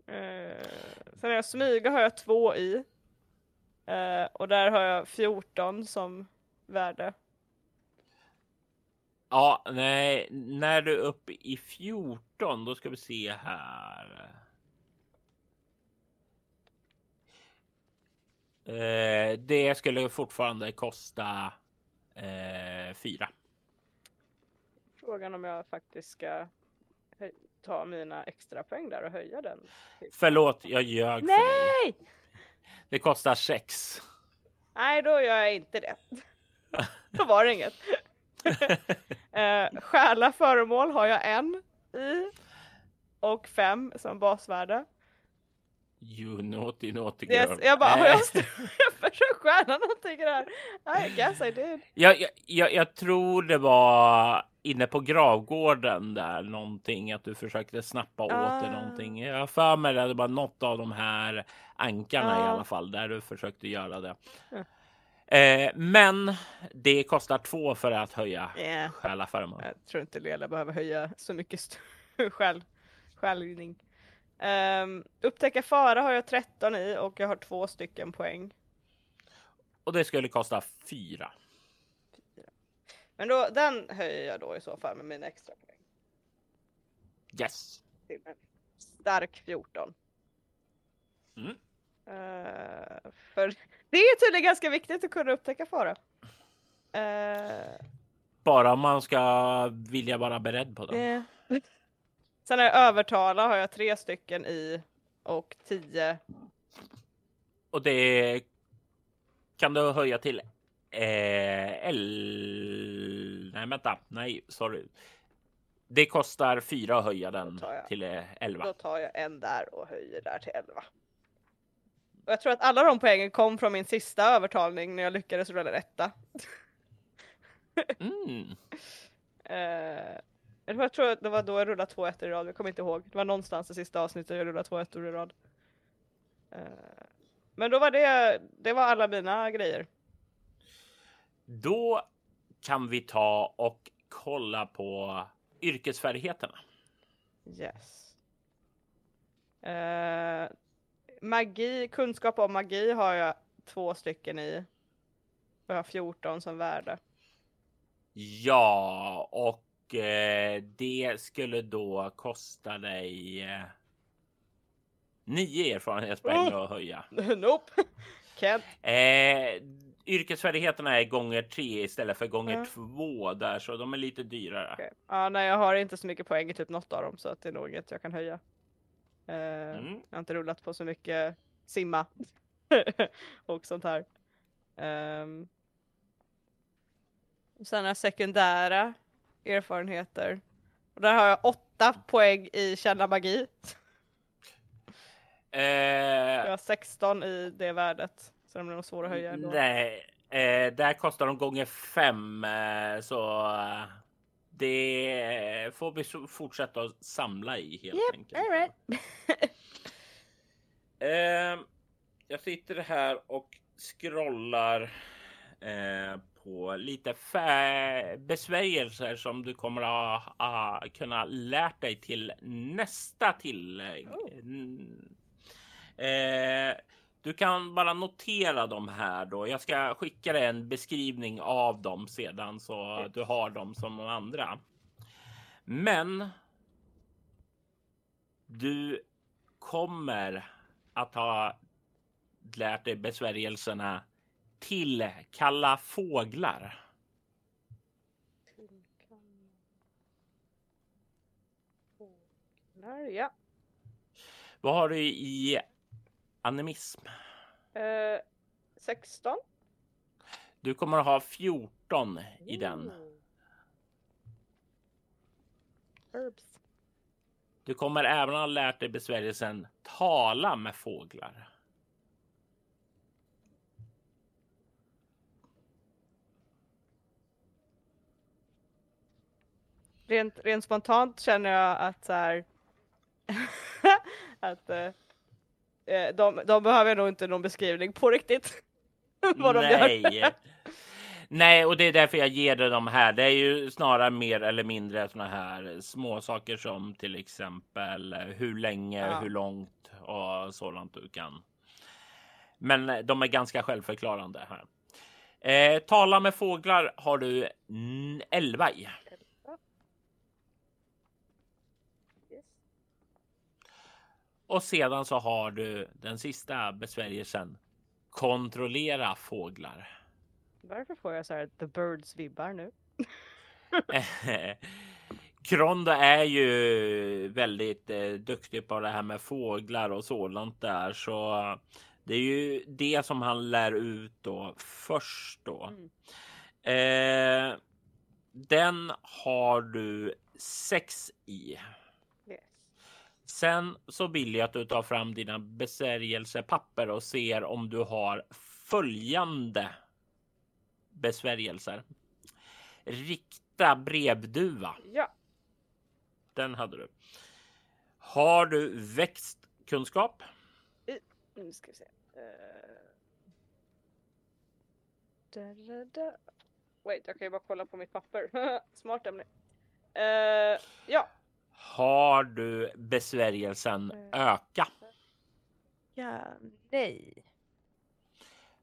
Eh, 0.06 0.66
sen 1.14 1.30
har 1.30 1.34
jag 1.34 1.44
smyga 1.44 1.90
har 1.90 2.00
jag 2.00 2.16
två 2.16 2.56
i. 2.56 2.84
Eh, 3.86 4.24
och 4.32 4.48
där 4.48 4.70
har 4.70 4.80
jag 4.80 5.08
14 5.08 5.84
som 5.84 6.26
värde. 6.66 7.12
Ja, 9.28 9.62
nej, 9.72 10.28
när 10.30 10.82
du 10.82 10.94
är 10.94 10.98
uppe 10.98 11.32
i 11.32 11.56
14, 11.56 12.64
då 12.64 12.74
ska 12.74 12.90
vi 12.90 12.96
se 12.96 13.32
här. 13.32 14.32
Eh, 18.64 19.38
det 19.38 19.74
skulle 19.78 20.08
fortfarande 20.08 20.72
kosta 20.72 21.52
eh, 22.14 22.94
fyra. 22.94 23.28
Frågan 25.00 25.34
om 25.34 25.44
jag 25.44 25.66
faktiskt 25.66 26.10
ska 26.10 26.46
ta 27.62 27.84
mina 27.84 28.22
extra 28.24 28.62
poäng 28.62 28.88
där 28.88 29.02
och 29.02 29.12
höja 29.12 29.42
den. 29.42 29.68
Förlåt, 30.12 30.60
jag 30.64 30.82
ljög 30.82 31.24
Nej! 31.24 31.38
för 31.38 31.92
dig. 31.92 32.10
Det 32.88 32.98
kostar 32.98 33.34
sex. 33.34 34.00
Nej, 34.74 35.02
då 35.02 35.10
gör 35.10 35.36
jag 35.36 35.54
inte 35.54 35.80
det. 35.80 35.96
då 37.10 37.24
var 37.24 37.44
det 37.44 37.54
inget. 37.54 37.74
uh, 39.74 39.80
stjäla 39.80 40.32
föremål 40.32 40.90
har 40.90 41.06
jag 41.06 41.30
en 41.30 41.62
i 41.92 42.30
och 43.20 43.48
fem 43.48 43.92
som 43.96 44.18
basvärde. 44.18 44.84
You 46.00 46.42
naughty 46.42 46.92
naughty 46.92 47.26
girl. 47.26 47.50
Yes, 47.50 47.58
jag 47.62 47.78
bara, 47.78 47.90
har 47.90 48.06
jag, 48.06 48.20
jag 48.34 48.92
försöker 48.92 49.34
stjäla 49.34 49.78
någonting 49.78 50.18
där? 50.18 50.46
I 51.06 51.16
guess 51.16 51.40
I 51.40 51.50
did. 51.50 51.80
Jag, 51.94 52.20
jag, 52.20 52.30
jag, 52.46 52.72
jag 52.74 52.94
tror 52.94 53.42
det 53.42 53.58
var 53.58 54.42
inne 54.62 54.86
på 54.86 55.00
gravgården 55.00 56.14
där 56.14 56.42
någonting 56.42 57.12
att 57.12 57.24
du 57.24 57.34
försökte 57.34 57.82
snappa 57.82 58.24
åt 58.24 58.32
ah. 58.32 58.60
dig 58.60 58.70
någonting. 58.70 59.22
Jag 59.22 59.38
har 59.38 59.46
för 59.46 59.76
mig 59.76 59.94
det 59.94 60.14
var 60.14 60.28
något 60.28 60.62
av 60.62 60.78
de 60.78 60.92
här 60.92 61.44
ankarna 61.76 62.36
ah. 62.36 62.46
i 62.46 62.48
alla 62.48 62.64
fall 62.64 62.90
där 62.90 63.08
du 63.08 63.20
försökte 63.20 63.68
göra 63.68 64.00
det. 64.00 64.14
Eh, 65.26 65.70
men 65.74 66.34
det 66.74 67.04
kostar 67.04 67.38
två 67.38 67.74
för 67.74 67.92
att 67.92 68.12
höja 68.12 68.50
yeah. 68.56 68.90
stjäla 68.90 69.26
föremål. 69.26 69.62
Jag 69.64 69.86
tror 69.86 70.00
inte 70.00 70.20
Lela 70.20 70.48
behöver 70.48 70.72
höja 70.72 71.10
så 71.16 71.34
mycket 71.34 71.78
själ, 72.30 72.64
skällning. 73.14 73.82
Um, 74.38 75.04
upptäcka 75.20 75.62
fara 75.62 76.02
har 76.02 76.12
jag 76.12 76.26
13 76.26 76.76
i 76.76 76.96
och 76.96 77.20
jag 77.20 77.28
har 77.28 77.36
två 77.36 77.66
stycken 77.66 78.12
poäng. 78.12 78.54
Och 79.84 79.92
det 79.92 80.04
skulle 80.04 80.28
kosta 80.28 80.60
fyra. 80.60 81.32
fyra. 82.34 82.50
Men 83.16 83.28
då, 83.28 83.48
den 83.52 83.90
höjer 83.90 84.26
jag 84.26 84.40
då 84.40 84.56
i 84.56 84.60
så 84.60 84.76
fall 84.76 84.96
med 84.96 85.06
mina 85.06 85.26
extra 85.26 85.54
poäng. 85.54 85.76
Yes. 87.40 87.80
Stark 88.78 89.42
14. 89.44 89.94
Mm. 91.36 91.50
Uh, 92.08 93.10
för 93.34 93.54
det 93.90 93.96
är 93.96 94.26
tydligen 94.26 94.44
ganska 94.44 94.70
viktigt 94.70 95.04
att 95.04 95.10
kunna 95.10 95.32
upptäcka 95.32 95.66
fara. 95.66 95.90
Uh, 96.96 97.86
bara 98.42 98.72
om 98.72 98.80
man 98.80 99.02
ska 99.02 99.68
vilja 99.90 100.18
vara 100.18 100.40
beredd 100.40 100.76
på 100.76 100.86
det. 100.86 100.96
Yeah. 100.96 101.22
Sen 102.44 102.58
jag 102.58 102.74
övertala 102.76 103.48
har 103.48 103.56
jag 103.56 103.70
tre 103.70 103.96
stycken 103.96 104.46
i 104.46 104.82
och 105.22 105.56
tio. 105.68 106.18
Och 107.70 107.82
det 107.82 108.40
kan 109.56 109.74
du 109.74 109.92
höja 109.92 110.18
till 110.18 110.42
eh, 110.90 111.88
L. 111.88 113.50
Nej, 113.54 113.66
vänta. 113.66 113.98
Nej, 114.08 114.40
sorry. 114.48 114.88
Det 115.88 116.06
kostar 116.06 116.60
fyra 116.60 116.98
att 116.98 117.04
höja 117.04 117.30
den 117.30 117.60
till 117.88 118.02
eh, 118.02 118.22
11. 118.40 118.64
Då 118.64 118.72
tar 118.72 118.98
jag 118.98 119.10
en 119.14 119.40
där 119.40 119.74
och 119.74 119.88
höjer 119.88 120.20
där 120.20 120.38
till 120.38 120.52
11. 120.54 120.84
Och 122.26 122.32
jag 122.32 122.40
tror 122.40 122.52
att 122.52 122.60
alla 122.60 122.82
de 122.82 122.98
poängen 122.98 123.30
kom 123.30 123.58
från 123.58 123.72
min 123.72 123.84
sista 123.84 124.24
övertalning 124.24 124.96
när 124.96 125.02
jag 125.02 125.12
lyckades 125.12 125.50
rulla 125.50 125.72
rätta. 125.72 126.12
mm. 127.98 128.56
uh, 129.50 130.76
Jag 130.76 130.92
tror 130.92 131.10
att 131.10 131.20
det 131.20 131.28
var 131.28 131.42
då 131.42 131.58
jag 131.58 131.68
rullade 131.68 131.92
två 131.92 132.06
ettor 132.06 132.28
i 132.28 132.32
rad, 132.32 132.48
jag 132.48 132.56
kommer 132.56 132.70
inte 132.70 132.82
ihåg. 132.82 133.02
Det 133.04 133.16
var 133.16 133.24
någonstans 133.24 133.70
i 133.70 133.74
sista 133.74 134.00
avsnittet 134.00 134.36
jag 134.36 134.46
rullade 134.46 134.68
två 134.68 134.78
ettor 134.78 135.06
i 135.06 135.12
rad. 135.12 135.32
Uh, 136.56 136.60
men 137.54 137.70
då 137.70 137.78
var 137.78 137.90
det, 137.90 138.40
det 138.58 138.72
var 138.72 138.82
alla 138.82 139.08
mina 139.08 139.50
grejer. 139.50 139.86
Då 141.44 142.08
kan 142.60 142.88
vi 142.88 143.00
ta 143.00 143.54
och 143.56 143.90
kolla 144.08 144.66
på 144.66 145.22
yrkesfärdigheterna. 145.60 146.58
Yes. 147.44 148.16
Uh, 149.66 150.56
magi, 151.22 151.88
kunskap 151.88 152.38
om 152.38 152.52
magi 152.52 152.92
har 152.92 153.14
jag 153.14 153.34
två 153.64 153.94
stycken 153.94 154.38
i. 154.38 154.64
Och 155.66 155.74
jag 155.74 155.76
har 155.76 155.82
14 155.82 156.40
som 156.40 156.58
värde. 156.58 156.98
Ja, 158.12 159.28
och 159.32 159.94
eh, 159.94 160.62
det 160.62 161.20
skulle 161.20 161.62
då 161.62 162.12
kosta 162.16 162.78
dig 162.78 163.42
eh, 163.42 163.60
nio 165.24 165.74
erfarenhetspoäng 165.74 166.48
oh. 166.48 166.62
att 166.62 166.70
höja. 166.70 167.04
nope. 167.36 167.72
Can't. 168.38 168.62
Eh, 168.82 169.62
yrkesfärdigheterna 170.06 171.00
är 171.00 171.04
gånger 171.04 171.42
tre 171.42 171.84
istället 171.84 172.16
för 172.16 172.26
gånger 172.26 172.54
mm. 172.54 172.66
två 172.66 173.34
där, 173.34 173.58
så 173.58 173.76
de 173.76 173.92
är 173.92 173.98
lite 173.98 174.22
dyrare. 174.22 174.72
Okay. 174.72 174.90
Ja, 175.08 175.28
nej, 175.28 175.48
jag 175.48 175.58
har 175.58 175.74
inte 175.74 175.96
så 175.96 176.06
mycket 176.06 176.26
poäng 176.26 176.50
i 176.50 176.54
typ 176.54 176.68
något 176.68 176.92
av 176.92 177.02
dem, 177.02 177.18
så 177.18 177.28
att 177.28 177.40
det 177.40 177.48
är 177.48 177.52
nog 177.52 177.68
inget 177.68 177.90
jag 177.90 178.02
kan 178.02 178.12
höja. 178.12 178.38
Uh, 179.28 179.78
mm. 179.78 180.00
Jag 180.10 180.16
har 180.16 180.18
inte 180.18 180.34
rullat 180.34 180.62
på 180.62 180.74
så 180.74 180.84
mycket 180.84 181.36
simma 181.66 182.06
och 183.46 183.66
sånt 183.66 183.84
här. 183.84 184.04
Um, 185.22 185.48
har 187.72 187.82
jag 187.84 187.96
sekundära 187.96 188.94
erfarenheter. 189.44 190.40
Och 190.94 191.00
där 191.00 191.14
har 191.14 191.26
jag 191.26 191.38
åtta 191.42 191.94
poäng 192.06 192.48
i 192.52 192.76
känna 192.76 193.06
magi. 193.06 193.46
Uh, 195.56 195.62
jag 195.62 196.50
har 196.50 196.56
16 196.56 197.22
i 197.22 197.50
det 197.50 197.72
värdet. 197.72 198.32
Så 198.46 198.58
de 198.58 198.66
blir 198.66 198.74
nog 198.74 198.84
svåra 198.84 199.06
att 199.06 199.12
höja 199.12 199.32
ändå. 199.32 199.50
Nej, 199.50 200.06
uh, 200.24 200.76
där 200.76 200.92
kostar 200.92 201.26
de 201.26 201.38
gånger 201.38 201.64
fem. 201.64 202.44
Uh, 202.44 203.00
så 203.00 203.50
det 204.58 205.74
får 205.74 205.92
vi 205.92 206.04
fortsätta 206.28 206.82
att 206.82 207.04
samla 207.04 207.58
i 207.58 207.80
helt 207.82 207.94
yep, 207.94 208.14
enkelt. 208.14 208.40
All 208.40 208.50
right. 208.50 208.72
eh, 210.98 211.66
jag 212.28 212.40
sitter 212.40 212.74
här 212.76 213.18
och 213.26 213.48
scrollar 213.78 214.82
eh, 215.60 216.20
på 216.44 216.76
lite 216.76 217.14
besvärjelser 218.18 219.16
som 219.16 219.44
du 219.44 219.54
kommer 219.54 219.82
att 219.82 220.22
ha, 220.38 220.82
kunna 220.94 221.24
lärt 221.24 221.80
dig 221.80 221.96
till 222.00 222.32
nästa 222.42 223.32
tillägg. 223.32 224.08
Oh. 224.08 224.26
Eh, 226.06 226.74
du 227.26 227.32
kan 227.32 227.74
bara 227.74 227.94
notera 227.94 228.66
dem 228.66 228.88
här 228.88 229.26
då. 229.26 229.48
Jag 229.48 229.60
ska 229.60 229.94
skicka 229.94 230.32
dig 230.32 230.46
en 230.46 230.68
beskrivning 230.68 231.40
av 231.40 231.82
dem 231.82 232.08
sedan 232.08 232.60
så 232.60 233.08
du 233.14 233.22
har 233.24 233.50
dem 233.50 233.74
som 233.74 233.96
de 233.96 234.06
andra. 234.06 234.58
Men. 235.64 236.28
Du 238.46 239.02
kommer 239.58 240.50
att 240.92 241.14
ha 241.14 241.58
lärt 242.56 242.84
dig 242.84 242.96
besvärjelserna 242.96 244.02
till 244.58 245.10
kalla 245.30 245.76
fåglar. 245.76 246.86
Fåglar, 251.98 252.98
ja. 252.98 253.32
Vad 254.60 254.74
har 254.74 254.88
du 254.88 254.98
i 254.98 255.60
animism? 256.46 257.00
Eh, 257.74 258.20
16. 258.76 259.36
Du 260.60 260.74
kommer 260.74 260.98
att 260.98 261.04
ha 261.04 261.20
14 261.20 262.18
i 262.46 262.56
mm. 262.56 262.60
den. 262.60 262.92
Herbs. 266.12 266.60
Du 267.64 267.74
kommer 267.74 268.04
även 268.04 268.34
ha 268.34 268.46
lärt 268.46 268.80
dig 268.80 268.88
besvärjelsen 268.88 269.66
tala 269.82 270.56
med 270.56 270.76
fåglar. 270.76 271.48
Rent, 280.06 280.38
rent 280.44 280.64
spontant 280.64 281.20
känner 281.20 281.50
jag 281.50 281.80
att 281.80 282.04
så 282.04 282.12
här, 282.12 282.44
att 284.40 284.70
eh, 284.70 284.90
eh, 285.86 286.14
de, 286.14 286.40
de 286.46 286.62
behöver 286.62 286.96
nog 286.96 287.08
inte 287.08 287.26
någon 287.26 287.42
beskrivning 287.42 287.92
på 287.92 288.10
riktigt. 288.10 288.62
vad 289.36 289.54
de 289.54 289.60
Nej. 289.60 290.00
gör. 290.00 290.32
Nej, 291.28 291.64
och 291.64 291.76
det 291.76 291.84
är 291.84 291.92
därför 291.92 292.18
jag 292.18 292.28
ger 292.28 292.56
dig 292.56 292.70
de 292.70 292.86
här. 292.86 293.12
Det 293.12 293.22
är 293.22 293.28
ju 293.30 293.70
snarare 293.70 294.10
mer 294.10 294.42
eller 294.42 294.64
mindre 294.64 295.08
såna 295.08 295.28
här 295.28 295.80
små 295.80 296.20
saker 296.20 296.56
som 296.56 296.94
till 296.94 297.14
exempel 297.16 298.14
hur 298.14 298.58
länge, 298.58 299.06
Ja. 299.06 299.20
hur 299.20 299.30
långt 299.30 299.90
och 300.00 300.54
sådant 300.54 300.94
du 300.94 301.08
kan. 301.08 301.42
Men 302.58 303.06
de 303.06 303.22
är 303.22 303.26
ganska 303.26 303.62
självförklarande 303.62 304.46
här. 304.48 304.64
Eh, 305.40 305.78
tala 305.78 306.20
med 306.20 306.34
fåglar 306.34 306.92
har 306.96 307.18
du 307.18 307.48
mm, 307.70 308.22
11 308.30 308.70
i. 308.70 308.88
Och 314.46 314.62
sedan 314.62 315.04
så 315.04 315.18
har 315.18 315.50
du 315.50 315.88
den 315.92 316.18
sista 316.18 316.72
besvärjelsen. 316.72 317.58
Kontrollera 318.10 319.14
fåglar. 319.14 319.88
Varför 320.60 320.94
får 320.94 321.12
jag 321.12 321.26
så 321.26 321.34
här 321.34 321.46
the 321.46 321.66
birds 321.66 322.16
vibbar 322.16 322.52
nu? 322.52 322.70
Krondo 325.42 325.90
är 325.90 326.24
ju 326.24 327.28
väldigt 327.28 327.90
eh, 327.90 328.12
duktig 328.12 328.68
på 328.68 328.80
det 328.80 328.88
här 328.88 329.02
med 329.02 329.20
fåglar 329.20 329.90
och 329.90 330.04
sådant 330.04 330.60
där, 330.60 330.92
så 330.92 331.40
det 332.04 332.14
är 332.14 332.20
ju 332.20 332.64
det 332.66 333.06
som 333.06 333.22
han 333.22 333.50
lär 333.50 333.72
ut 333.72 334.12
då 334.20 334.54
först 334.58 335.40
då. 335.44 335.72
Mm. 335.72 335.90
Eh, 336.62 337.58
den 338.32 338.92
har 339.02 339.62
du 339.62 340.14
sex 340.38 341.10
i. 341.26 341.56
Sen 343.26 343.76
så 343.88 344.06
vill 344.06 344.34
jag 344.34 344.44
att 344.44 344.52
du 344.52 344.64
tar 344.64 344.82
fram 344.82 345.14
dina 345.14 345.38
besvärjelsepapper 345.38 346.90
och 346.90 347.02
ser 347.02 347.44
om 347.44 347.70
du 347.70 347.78
har 347.78 348.22
följande 348.30 349.74
besvärjelser. 350.90 351.82
Rikta 352.84 353.76
brevduva. 353.76 354.76
Ja, 354.92 355.14
Den 356.34 356.54
hade 356.54 356.76
du. 356.76 356.88
Har 357.98 358.46
du 358.46 358.80
växtkunskap? 358.94 360.22
nu 361.34 361.52
ska 361.52 361.70
vi 361.70 361.74
se. 361.74 361.84
Uh... 361.84 362.76
Da, 365.30 365.54
da, 365.54 365.84
da. 365.84 366.16
Wait, 366.82 367.02
jag 367.06 367.18
kan 367.18 367.26
ju 367.26 367.30
bara 367.30 367.42
kolla 367.46 367.66
på 367.66 367.76
mitt 367.76 367.92
papper. 367.92 368.30
Smart 368.74 369.06
ämne. 369.06 369.24
Eh, 369.94 370.60
ja. 370.86 371.08
Har 371.66 372.24
du 372.24 372.72
besvärjelsen 372.76 373.92
öka? 374.12 374.68
Ja, 375.94 376.20
nej. 376.70 377.24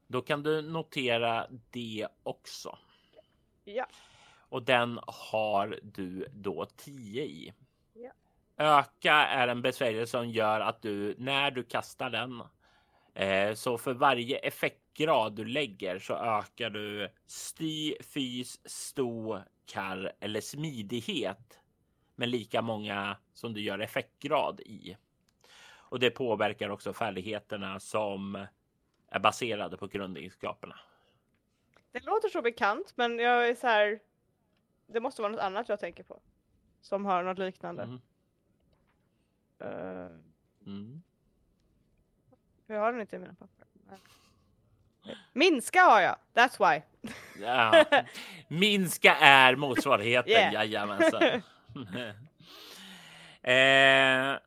Då 0.07 0.21
kan 0.21 0.43
du 0.43 0.61
notera 0.61 1.47
det 1.71 2.07
också. 2.23 2.77
Ja. 3.63 3.87
Och 4.49 4.63
den 4.63 4.99
har 5.07 5.79
du 5.83 6.27
då 6.33 6.65
10 6.65 7.23
i. 7.23 7.53
Ja. 7.93 8.11
Öka 8.57 9.13
är 9.13 9.47
en 9.47 9.61
besvärjelse 9.61 10.11
som 10.11 10.29
gör 10.29 10.59
att 10.59 10.81
du 10.81 11.15
när 11.17 11.51
du 11.51 11.63
kastar 11.63 12.09
den 12.09 12.43
eh, 13.13 13.53
så 13.53 13.77
för 13.77 13.93
varje 13.93 14.37
effektgrad 14.37 15.35
du 15.35 15.45
lägger 15.45 15.99
så 15.99 16.13
ökar 16.13 16.69
du 16.69 17.09
sty, 17.27 17.95
fys, 18.01 18.59
sto, 18.65 19.39
karr 19.65 20.13
eller 20.19 20.41
smidighet 20.41 21.59
med 22.15 22.29
lika 22.29 22.61
många 22.61 23.17
som 23.33 23.53
du 23.53 23.61
gör 23.61 23.79
effektgrad 23.79 24.59
i. 24.61 24.97
Och 25.75 25.99
det 25.99 26.11
påverkar 26.11 26.69
också 26.69 26.93
färdigheterna 26.93 27.79
som 27.79 28.45
är 29.09 29.19
baserade 29.19 29.77
på 29.77 29.87
grundegenskaperna. 29.87 30.79
Det 31.91 32.05
låter 32.05 32.29
så 32.29 32.41
bekant, 32.41 32.93
men 32.97 33.19
jag 33.19 33.47
är 33.49 33.55
så 33.55 33.67
här. 33.67 33.99
Det 34.87 34.99
måste 34.99 35.21
vara 35.21 35.31
något 35.31 35.41
annat 35.41 35.69
jag 35.69 35.79
tänker 35.79 36.03
på. 36.03 36.21
Som 36.81 37.05
har 37.05 37.23
något 37.23 37.37
liknande. 37.39 37.83
Mm. 37.83 38.01
Eh, 39.59 40.11
Mm. 40.65 41.01
jag 42.67 42.79
har 42.79 42.91
den 42.91 43.01
inte 43.01 43.15
i 43.15 43.19
mina 43.19 43.33
papper. 43.33 43.67
Men- 43.73 43.99
Minska 45.33 45.81
har 45.81 46.01
jag, 46.01 46.15
that's 46.33 46.71
why. 46.73 46.81
Ja. 47.43 47.85
Minska 48.47 49.15
är 49.15 49.55
motsvarigheten. 49.55 50.31
Yeah. 50.31 50.53
Jajamensan. 50.53 51.21
eh, 53.41 54.39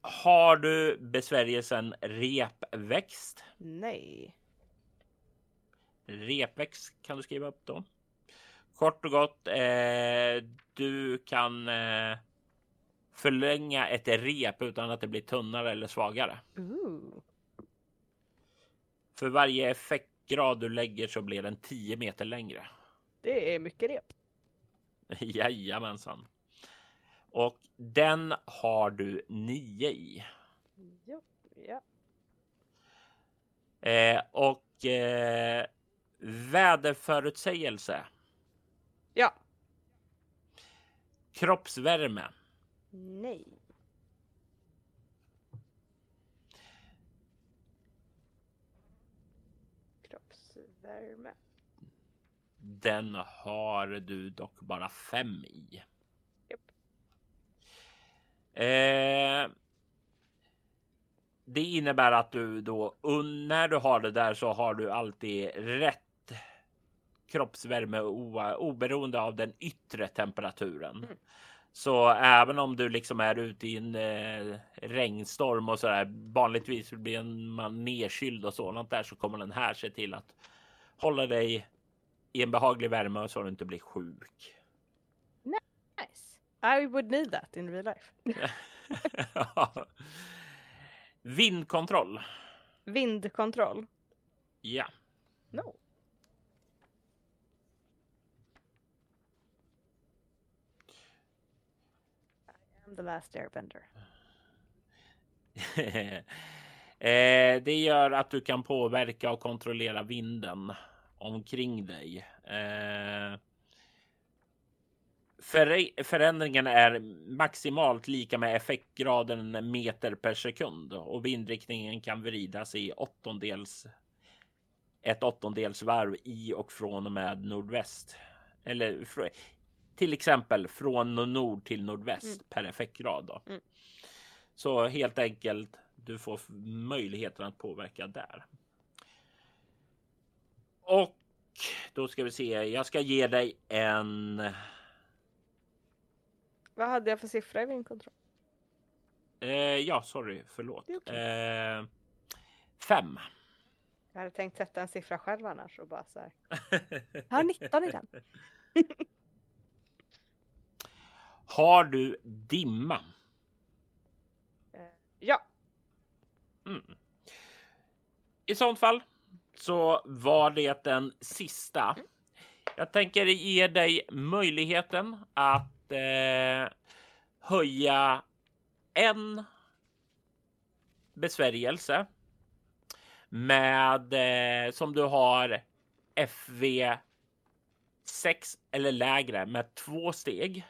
har 0.00 0.56
du 0.56 0.98
besvärjelsen 1.00 1.94
repväxt? 2.00 3.44
Nej. 3.58 4.34
Repväxt 6.06 6.94
kan 7.02 7.16
du 7.16 7.22
skriva 7.22 7.46
upp 7.46 7.60
då. 7.64 7.84
Kort 8.76 9.04
och 9.04 9.10
gott. 9.10 9.48
Eh, 9.48 10.44
du 10.74 11.18
kan 11.18 11.68
eh, 11.68 12.18
förlänga 13.14 13.88
ett 13.88 14.08
rep 14.08 14.62
utan 14.62 14.90
att 14.90 15.00
det 15.00 15.06
blir 15.06 15.20
tunnare 15.20 15.70
eller 15.70 15.86
svagare. 15.86 16.38
Ooh. 16.56 17.22
För 19.18 19.28
varje 19.28 19.70
effektgrad 19.70 20.60
du 20.60 20.68
lägger 20.68 21.08
så 21.08 21.22
blir 21.22 21.42
den 21.42 21.56
10 21.56 21.96
meter 21.96 22.24
längre. 22.24 22.66
Det 23.20 23.54
är 23.54 23.58
mycket 23.58 23.90
rep. 23.90 24.12
Jajamensan. 25.20 26.28
Och 27.30 27.58
den 27.76 28.34
har 28.44 28.90
du 28.90 29.22
nio 29.28 29.90
i. 29.90 30.24
Jo, 31.04 31.22
ja. 31.54 31.80
Eh, 33.90 34.22
och 34.32 34.84
eh, 34.84 35.66
väderförutsägelse. 36.52 38.06
ja. 39.14 39.34
Kroppsvärme. 41.32 42.28
Nej. 42.90 43.44
Kroppsvärme. 50.02 51.34
Den 52.82 53.14
har 53.26 53.86
du 53.86 54.30
dock 54.30 54.60
bara 54.60 54.88
fem 54.88 55.44
i. 55.44 55.82
Japp. 56.48 56.60
Eh, 58.54 59.50
det 61.44 61.60
innebär 61.60 62.12
att 62.12 62.32
du 62.32 62.60
då 62.60 62.94
när 63.48 63.68
du 63.68 63.76
har 63.76 64.00
det 64.00 64.10
där 64.10 64.34
så 64.34 64.52
har 64.52 64.74
du 64.74 64.90
alltid 64.90 65.50
rätt 65.54 66.32
kroppsvärme 67.30 68.00
oberoende 68.58 69.20
av 69.20 69.36
den 69.36 69.52
yttre 69.58 70.06
temperaturen. 70.06 70.96
Mm. 70.96 71.16
Så 71.72 72.08
även 72.08 72.58
om 72.58 72.76
du 72.76 72.88
liksom 72.88 73.20
är 73.20 73.38
ute 73.38 73.68
i 73.68 73.76
en 73.76 73.94
eh, 73.94 74.58
regnstorm 74.74 75.68
och 75.68 75.78
så 75.78 75.86
där 75.86 76.32
vanligtvis 76.32 76.90
blir 76.92 77.22
man 77.22 77.84
nedkyld 77.84 78.44
och 78.44 78.54
sådant 78.54 78.90
där 78.90 79.02
så 79.02 79.16
kommer 79.16 79.38
den 79.38 79.52
här 79.52 79.74
se 79.74 79.90
till 79.90 80.14
att 80.14 80.34
hålla 80.96 81.26
dig 81.26 81.66
i 82.32 82.42
en 82.42 82.50
behaglig 82.50 82.90
värme 82.90 83.28
så 83.28 83.42
du 83.42 83.48
inte 83.48 83.64
blir 83.64 83.78
sjuk. 83.78 84.54
Nice. 85.42 86.40
I 86.62 86.86
would 86.86 87.10
need 87.10 87.32
that 87.32 87.56
in 87.56 87.70
real 87.70 87.84
life. 87.84 88.12
Vindkontroll. 91.22 92.20
Vindkontroll. 92.84 93.86
Ja. 94.60 94.86
No. 95.50 95.74
I 102.46 102.90
am 102.90 102.96
the 102.96 103.02
last 103.02 103.36
airbender. 103.36 103.86
eh, 106.98 107.62
det 107.62 107.80
gör 107.80 108.10
att 108.10 108.30
du 108.30 108.40
kan 108.40 108.62
påverka 108.62 109.30
och 109.30 109.40
kontrollera 109.40 110.02
vinden 110.02 110.72
omkring 111.20 111.86
dig. 111.86 112.26
Eh, 112.44 113.38
för, 115.42 116.02
förändringen 116.04 116.66
är 116.66 116.98
maximalt 117.30 118.08
lika 118.08 118.38
med 118.38 118.56
effektgraden 118.56 119.70
meter 119.70 120.14
per 120.14 120.34
sekund 120.34 120.92
och 120.92 121.26
vindriktningen 121.26 122.00
kan 122.00 122.22
vridas 122.22 122.74
i 122.74 122.92
åttondels 122.92 123.86
ett 125.02 125.22
åttondels 125.22 125.82
varv 125.82 126.16
i 126.24 126.52
och 126.52 126.72
från 126.72 127.06
och 127.06 127.12
med 127.12 127.44
nordväst. 127.44 128.16
Eller 128.64 129.04
till 129.96 130.12
exempel 130.12 130.68
från 130.68 131.32
nord 131.32 131.64
till 131.64 131.84
nordväst 131.84 132.24
Mm. 132.24 132.44
per 132.48 132.64
effektgrad. 132.64 133.26
Då. 133.26 133.42
Mm. 133.46 133.60
Så 134.54 134.88
helt 134.88 135.18
enkelt, 135.18 135.76
du 135.94 136.18
får 136.18 136.40
möjligheten 136.88 137.46
att 137.46 137.58
påverka 137.58 138.06
där. 138.06 138.44
Och 140.90 141.16
då 141.92 142.08
ska 142.08 142.24
vi 142.24 142.30
se. 142.30 142.44
Jag 142.44 142.86
ska 142.86 143.00
ge 143.00 143.26
dig 143.26 143.58
en 143.68 144.42
Vad 146.74 146.88
hade 146.88 147.10
jag 147.10 147.20
för 147.20 147.28
siffra 147.28 147.62
i 147.62 147.66
min 147.66 147.84
kontroll? 147.84 148.14
Eh, 149.40 149.50
ja, 149.58 150.02
sorry, 150.02 150.44
förlåt. 150.46 150.84
Okej. 150.88 151.16
Eh, 151.16 151.84
fem. 152.88 153.18
Jag 154.12 154.20
hade 154.20 154.30
tänkt 154.30 154.56
sätta 154.56 154.80
en 154.80 154.88
siffra 154.88 155.18
själv 155.18 155.46
annars 155.46 155.78
och 155.78 155.88
bara 155.88 156.04
så 156.04 156.20
här. 156.20 156.32
Jag 157.28 157.36
har 157.36 157.42
19 157.44 157.84
i 157.84 157.90
den. 157.90 158.06
Har 161.46 161.84
du 161.84 162.16
dimma? 162.24 163.04
Eh, 164.72 164.80
Ja, 165.18 165.46
I 168.46 168.54
sånt 168.54 168.78
fall 168.78 169.02
så 169.62 170.02
var 170.04 170.50
det 170.50 170.84
den 170.84 171.12
sista. 171.20 171.96
Jag 172.76 172.92
tänker 172.92 173.26
ge 173.26 173.68
dig 173.68 174.02
möjligheten 174.10 175.16
att 175.34 175.92
eh, 175.92 176.72
höja 177.40 178.22
en 178.94 179.44
besvärjelse 181.14 182.06
med 183.28 184.12
eh, 184.12 184.72
som 184.72 184.94
du 184.94 185.02
har 185.02 185.62
FV 186.14 186.96
6 188.04 188.58
eller 188.70 188.92
lägre 188.92 189.46
med 189.46 189.74
två 189.74 190.12
steg. 190.12 190.66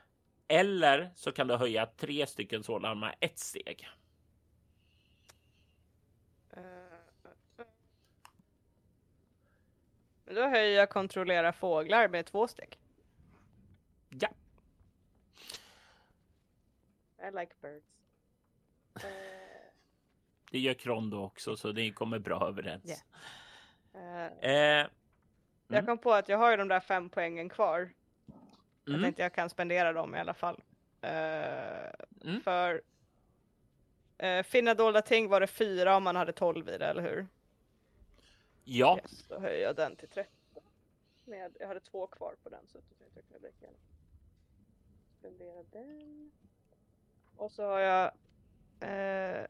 Eller 0.48 1.10
så 1.14 1.32
kan 1.32 1.46
du 1.46 1.56
höja 1.56 1.86
tre 1.86 2.26
stycken 2.26 2.62
sådana 2.62 2.94
med 2.94 3.14
ett 3.20 3.38
steg. 3.38 3.88
Eh, 6.50 6.90
men 10.30 10.36
Då 10.36 10.48
höjer 10.48 10.78
jag 10.78 10.90
kontrollera 10.90 11.52
fåglar 11.52 12.08
med 12.08 12.26
två 12.26 12.48
steg. 12.48 12.78
Ja, 14.08 14.28
I 17.28 17.30
like 17.30 17.52
birds. 17.60 17.86
Det 20.50 20.58
gör 20.58 20.74
Krondo 20.74 21.16
också, 21.24 21.56
så 21.56 21.72
det 21.72 21.92
kommer 21.92 22.18
bra 22.18 22.48
överens. 22.48 23.02
Yeah. 23.94 24.26
eh, 24.42 24.50
Eh, 24.50 24.86
Jag 25.68 25.76
Mm. 25.78 25.86
kom 25.86 25.98
på 25.98 26.12
att 26.12 26.28
jag 26.28 26.38
har 26.38 26.50
ju 26.50 26.56
de 26.56 26.68
där 26.68 26.80
fem 26.80 27.10
poängen 27.10 27.48
kvar. 27.48 27.90
Jag 28.84 28.88
mm, 28.94 29.02
tänkte 29.02 29.22
jag 29.22 29.34
kan 29.34 29.50
spendera 29.50 29.92
dem 29.92 30.14
i 30.14 30.18
alla 30.18 30.34
fall. 30.34 30.62
Eh, 31.00 31.90
Mm. 32.24 32.40
För 32.40 32.82
uh, 34.22 34.42
finna 34.42 34.74
dolda 34.74 35.02
ting 35.02 35.28
var 35.28 35.40
det 35.40 35.46
fyra 35.46 35.96
om 35.96 36.02
man 36.04 36.16
hade 36.16 36.32
12 36.32 36.68
i 36.68 36.78
det, 36.78 36.86
eller 36.86 37.02
hur? 37.02 37.26
Ja, 38.70 38.98
Yes, 39.02 39.24
då 39.28 39.38
höjer 39.38 39.62
jag 39.62 39.76
den 39.76 39.96
till 39.96 40.08
13. 40.08 40.32
Med, 41.24 41.56
jag 41.60 41.68
hade 41.68 41.80
två 41.80 42.06
kvar 42.06 42.34
på 42.42 42.48
den 42.48 42.66
så 42.66 42.78
att 42.78 42.84
jag 42.98 43.24
kunde 43.24 43.48
gärna 43.60 43.76
spendera 45.18 45.62
den. 45.62 46.32
Och 47.36 47.52
så 47.52 47.62
har 47.62 47.80
jag 47.80 48.12
eh, 48.80 49.46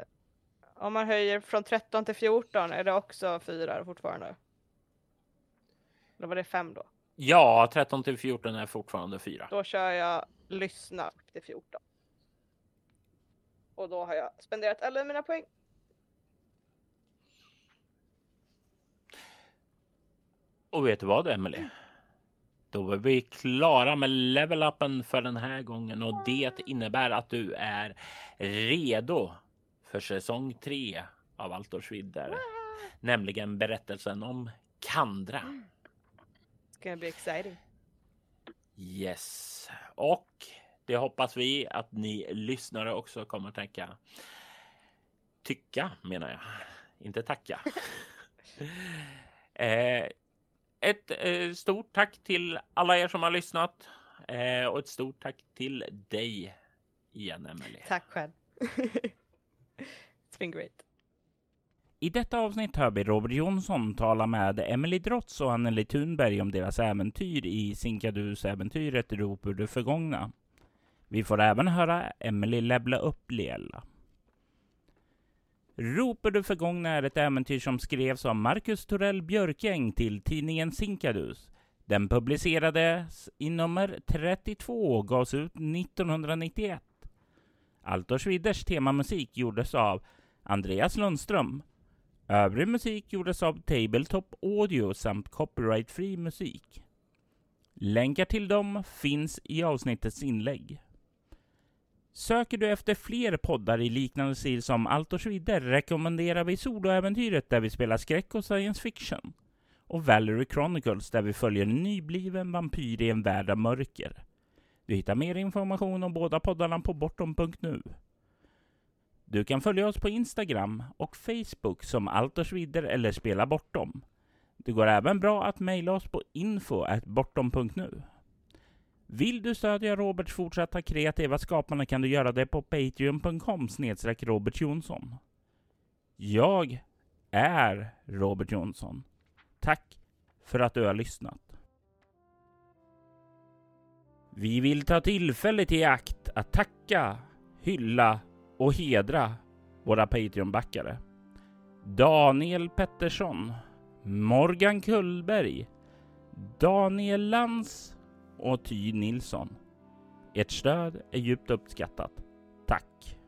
om 0.74 0.92
man 0.92 1.06
höjer 1.06 1.40
från 1.40 1.62
13 1.62 2.04
till 2.04 2.14
14 2.14 2.72
är 2.72 2.84
det 2.84 2.92
också 2.92 3.40
fyra 3.40 3.84
fortfarande? 3.84 4.36
Eller 6.18 6.28
var 6.28 6.36
det 6.36 6.44
fem 6.44 6.74
då? 6.74 6.84
ja, 7.16 7.70
13 7.72 8.02
till 8.02 8.18
14 8.18 8.54
är 8.54 8.66
fortfarande 8.66 9.18
fyra. 9.18 9.48
Då 9.50 9.64
kör 9.64 9.90
jag 9.90 10.26
lyssna 10.48 11.10
till 11.32 11.42
14. 11.42 11.80
Och 13.74 13.88
då 13.88 14.04
har 14.04 14.14
jag 14.14 14.30
spenderat 14.38 14.82
alla 14.82 15.04
mina 15.04 15.22
poäng. 15.22 15.44
Och 20.70 20.86
vet 20.86 21.00
du 21.00 21.06
vad, 21.06 21.26
Emily? 21.26 21.64
Då 22.70 22.92
är 22.92 22.96
vi 22.96 23.20
klara 23.20 23.96
med 23.96 24.10
level 24.10 24.62
upen 24.62 25.04
för 25.04 25.22
den 25.22 25.36
här 25.36 25.62
gången 25.62 26.02
och 26.02 26.22
det 26.26 26.60
innebär 26.66 27.10
att 27.10 27.30
du 27.30 27.54
är 27.54 27.96
redo 28.38 29.32
för 29.90 30.00
säsong 30.00 30.54
tre 30.54 31.02
av 31.36 31.52
Altors 31.52 31.92
vidder, 31.92 32.34
nämligen 33.00 33.58
berättelsen 33.58 34.22
om 34.22 34.50
Kandra. 34.80 35.40
It's 35.40 36.82
gonna 36.82 36.96
be 36.96 37.08
exciting. 37.08 37.56
Yes, 38.76 39.70
och 39.94 40.28
det 40.84 40.96
hoppas 40.96 41.36
vi 41.36 41.66
att 41.68 41.92
ni 41.92 42.34
lyssnare 42.34 42.94
också 42.94 43.24
kommer 43.24 43.50
tänka. 43.50 43.96
Tycka 45.42 45.90
menar 46.02 46.30
jag, 46.30 46.40
inte 47.06 47.22
tacka. 47.22 47.60
eh, 49.54 50.06
ett 50.80 51.10
eh, 51.18 51.52
stort 51.52 51.92
tack 51.92 52.18
till 52.24 52.58
alla 52.74 52.98
er 52.98 53.08
som 53.08 53.22
har 53.22 53.30
lyssnat 53.30 53.88
eh, 54.28 54.66
och 54.66 54.78
ett 54.78 54.88
stort 54.88 55.22
tack 55.22 55.44
till 55.54 55.84
dig 56.08 56.54
igen, 57.12 57.46
Emelie. 57.46 57.82
Tack 57.88 58.04
själv. 58.04 58.30
It's 60.30 60.38
been 60.38 60.50
great. 60.50 60.84
I 62.02 62.10
detta 62.10 62.38
avsnitt 62.38 62.76
hör 62.76 62.90
vi 62.90 63.04
Robert 63.04 63.32
Jonsson 63.32 63.94
tala 63.94 64.26
med 64.26 64.60
Emily 64.60 64.98
Drotz 64.98 65.40
och 65.40 65.52
Anneli 65.52 65.84
Thunberg 65.84 66.40
om 66.40 66.50
deras 66.50 66.78
äventyr 66.78 67.46
i 67.46 67.74
Sinkadus-äventyret 67.74 69.12
Rop 69.12 69.46
ur 69.46 69.54
det 69.54 69.66
förgångna. 69.66 70.32
Vi 71.08 71.24
får 71.24 71.40
även 71.40 71.68
höra 71.68 72.10
Emily 72.10 72.60
levla 72.60 72.96
upp 72.96 73.30
Lela. 73.30 73.82
Rop 75.82 76.26
ur 76.26 76.30
det 76.30 76.42
förgångna 76.42 76.88
är 76.88 77.02
ett 77.02 77.16
äventyr 77.16 77.58
som 77.58 77.78
skrevs 77.78 78.26
av 78.26 78.36
Marcus 78.36 78.86
Torell 78.86 79.22
Björkäng 79.22 79.92
till 79.92 80.22
tidningen 80.22 80.72
Sinkadus. 80.72 81.48
Den 81.84 82.08
publicerades 82.08 83.28
i 83.38 83.50
nummer 83.50 84.00
32 84.06 84.96
och 84.96 85.08
gavs 85.08 85.34
ut 85.34 85.52
1991. 85.54 86.82
Altor 87.82 88.18
Schwidders 88.18 88.64
temamusik 88.64 89.36
gjordes 89.36 89.74
av 89.74 90.02
Andreas 90.42 90.96
Lundström. 90.96 91.62
Övrig 92.28 92.68
musik 92.68 93.12
gjordes 93.12 93.42
av 93.42 93.60
Tabletop 93.60 94.34
Audio 94.42 94.94
samt 94.94 95.28
copyright-fri 95.28 96.16
musik. 96.16 96.82
Länkar 97.74 98.24
till 98.24 98.48
dem 98.48 98.82
finns 99.00 99.40
i 99.44 99.62
avsnittets 99.62 100.22
inlägg. 100.22 100.80
Söker 102.12 102.58
du 102.58 102.70
efter 102.70 102.94
fler 102.94 103.36
poddar 103.36 103.80
i 103.80 103.88
liknande 103.88 104.34
stil 104.34 104.62
som 104.62 104.86
Allt 104.86 105.12
och 105.12 105.26
vidder 105.26 105.60
rekommenderar 105.60 106.44
vi 106.44 106.56
Soloäventyret 106.56 107.50
där 107.50 107.60
vi 107.60 107.70
spelar 107.70 107.96
skräck 107.96 108.34
och 108.34 108.44
science 108.44 108.82
fiction 108.82 109.32
och 109.86 110.06
Valerie 110.06 110.46
Chronicles 110.52 111.10
där 111.10 111.22
vi 111.22 111.32
följer 111.32 111.62
en 111.62 111.82
nybliven 111.82 112.52
vampyr 112.52 113.02
i 113.02 113.10
en 113.10 113.22
värld 113.22 113.50
av 113.50 113.58
mörker. 113.58 114.24
Du 114.86 114.94
hittar 114.94 115.14
mer 115.14 115.34
information 115.34 116.02
om 116.02 116.12
båda 116.12 116.40
poddarna 116.40 116.80
på 116.80 116.94
bortom.nu. 116.94 117.82
Du 119.24 119.44
kan 119.44 119.60
följa 119.60 119.88
oss 119.88 119.96
på 119.96 120.08
Instagram 120.08 120.82
och 120.96 121.16
Facebook 121.16 121.84
som 121.84 122.08
Altersvidder 122.08 122.82
eller 122.82 123.12
Spela 123.12 123.46
Bortom. 123.46 124.04
Det 124.56 124.72
går 124.72 124.86
även 124.86 125.20
bra 125.20 125.44
att 125.44 125.60
mejla 125.60 125.92
oss 125.92 126.08
på 126.08 126.22
info 126.32 126.86
bortom.nu. 127.04 128.02
Vill 129.12 129.42
du 129.42 129.54
stödja 129.54 129.96
Roberts 129.96 130.32
fortsatta 130.32 130.82
kreativa 130.82 131.38
skapande 131.38 131.86
kan 131.86 132.00
du 132.00 132.08
göra 132.08 132.32
det 132.32 132.46
på 132.46 132.62
patreon.com 132.62 133.68
snedstreck 133.68 134.22
Robert 134.22 134.60
Jonsson. 134.60 135.14
Jag 136.16 136.84
är 137.30 137.94
Robert 138.04 138.52
Jonsson. 138.52 139.02
Tack 139.60 139.98
för 140.44 140.60
att 140.60 140.74
du 140.74 140.86
har 140.86 140.94
lyssnat. 140.94 141.56
Vi 144.36 144.60
vill 144.60 144.84
ta 144.84 145.00
tillfället 145.00 145.72
i 145.72 145.84
akt 145.84 146.28
att 146.34 146.52
tacka, 146.52 147.18
hylla 147.62 148.20
och 148.58 148.74
hedra 148.74 149.34
våra 149.84 150.06
Patreon-backare. 150.06 150.98
Daniel 151.84 152.68
Pettersson, 152.68 153.52
Morgan 154.04 154.80
Kullberg, 154.80 155.66
Daniel 156.58 157.30
Lantz 157.30 157.96
och 158.40 158.64
Ty 158.64 158.92
Nilsson. 158.92 159.56
Ert 160.34 160.50
stöd 160.50 161.02
är 161.12 161.18
djupt 161.18 161.50
uppskattat. 161.50 162.12
Tack! 162.66 163.18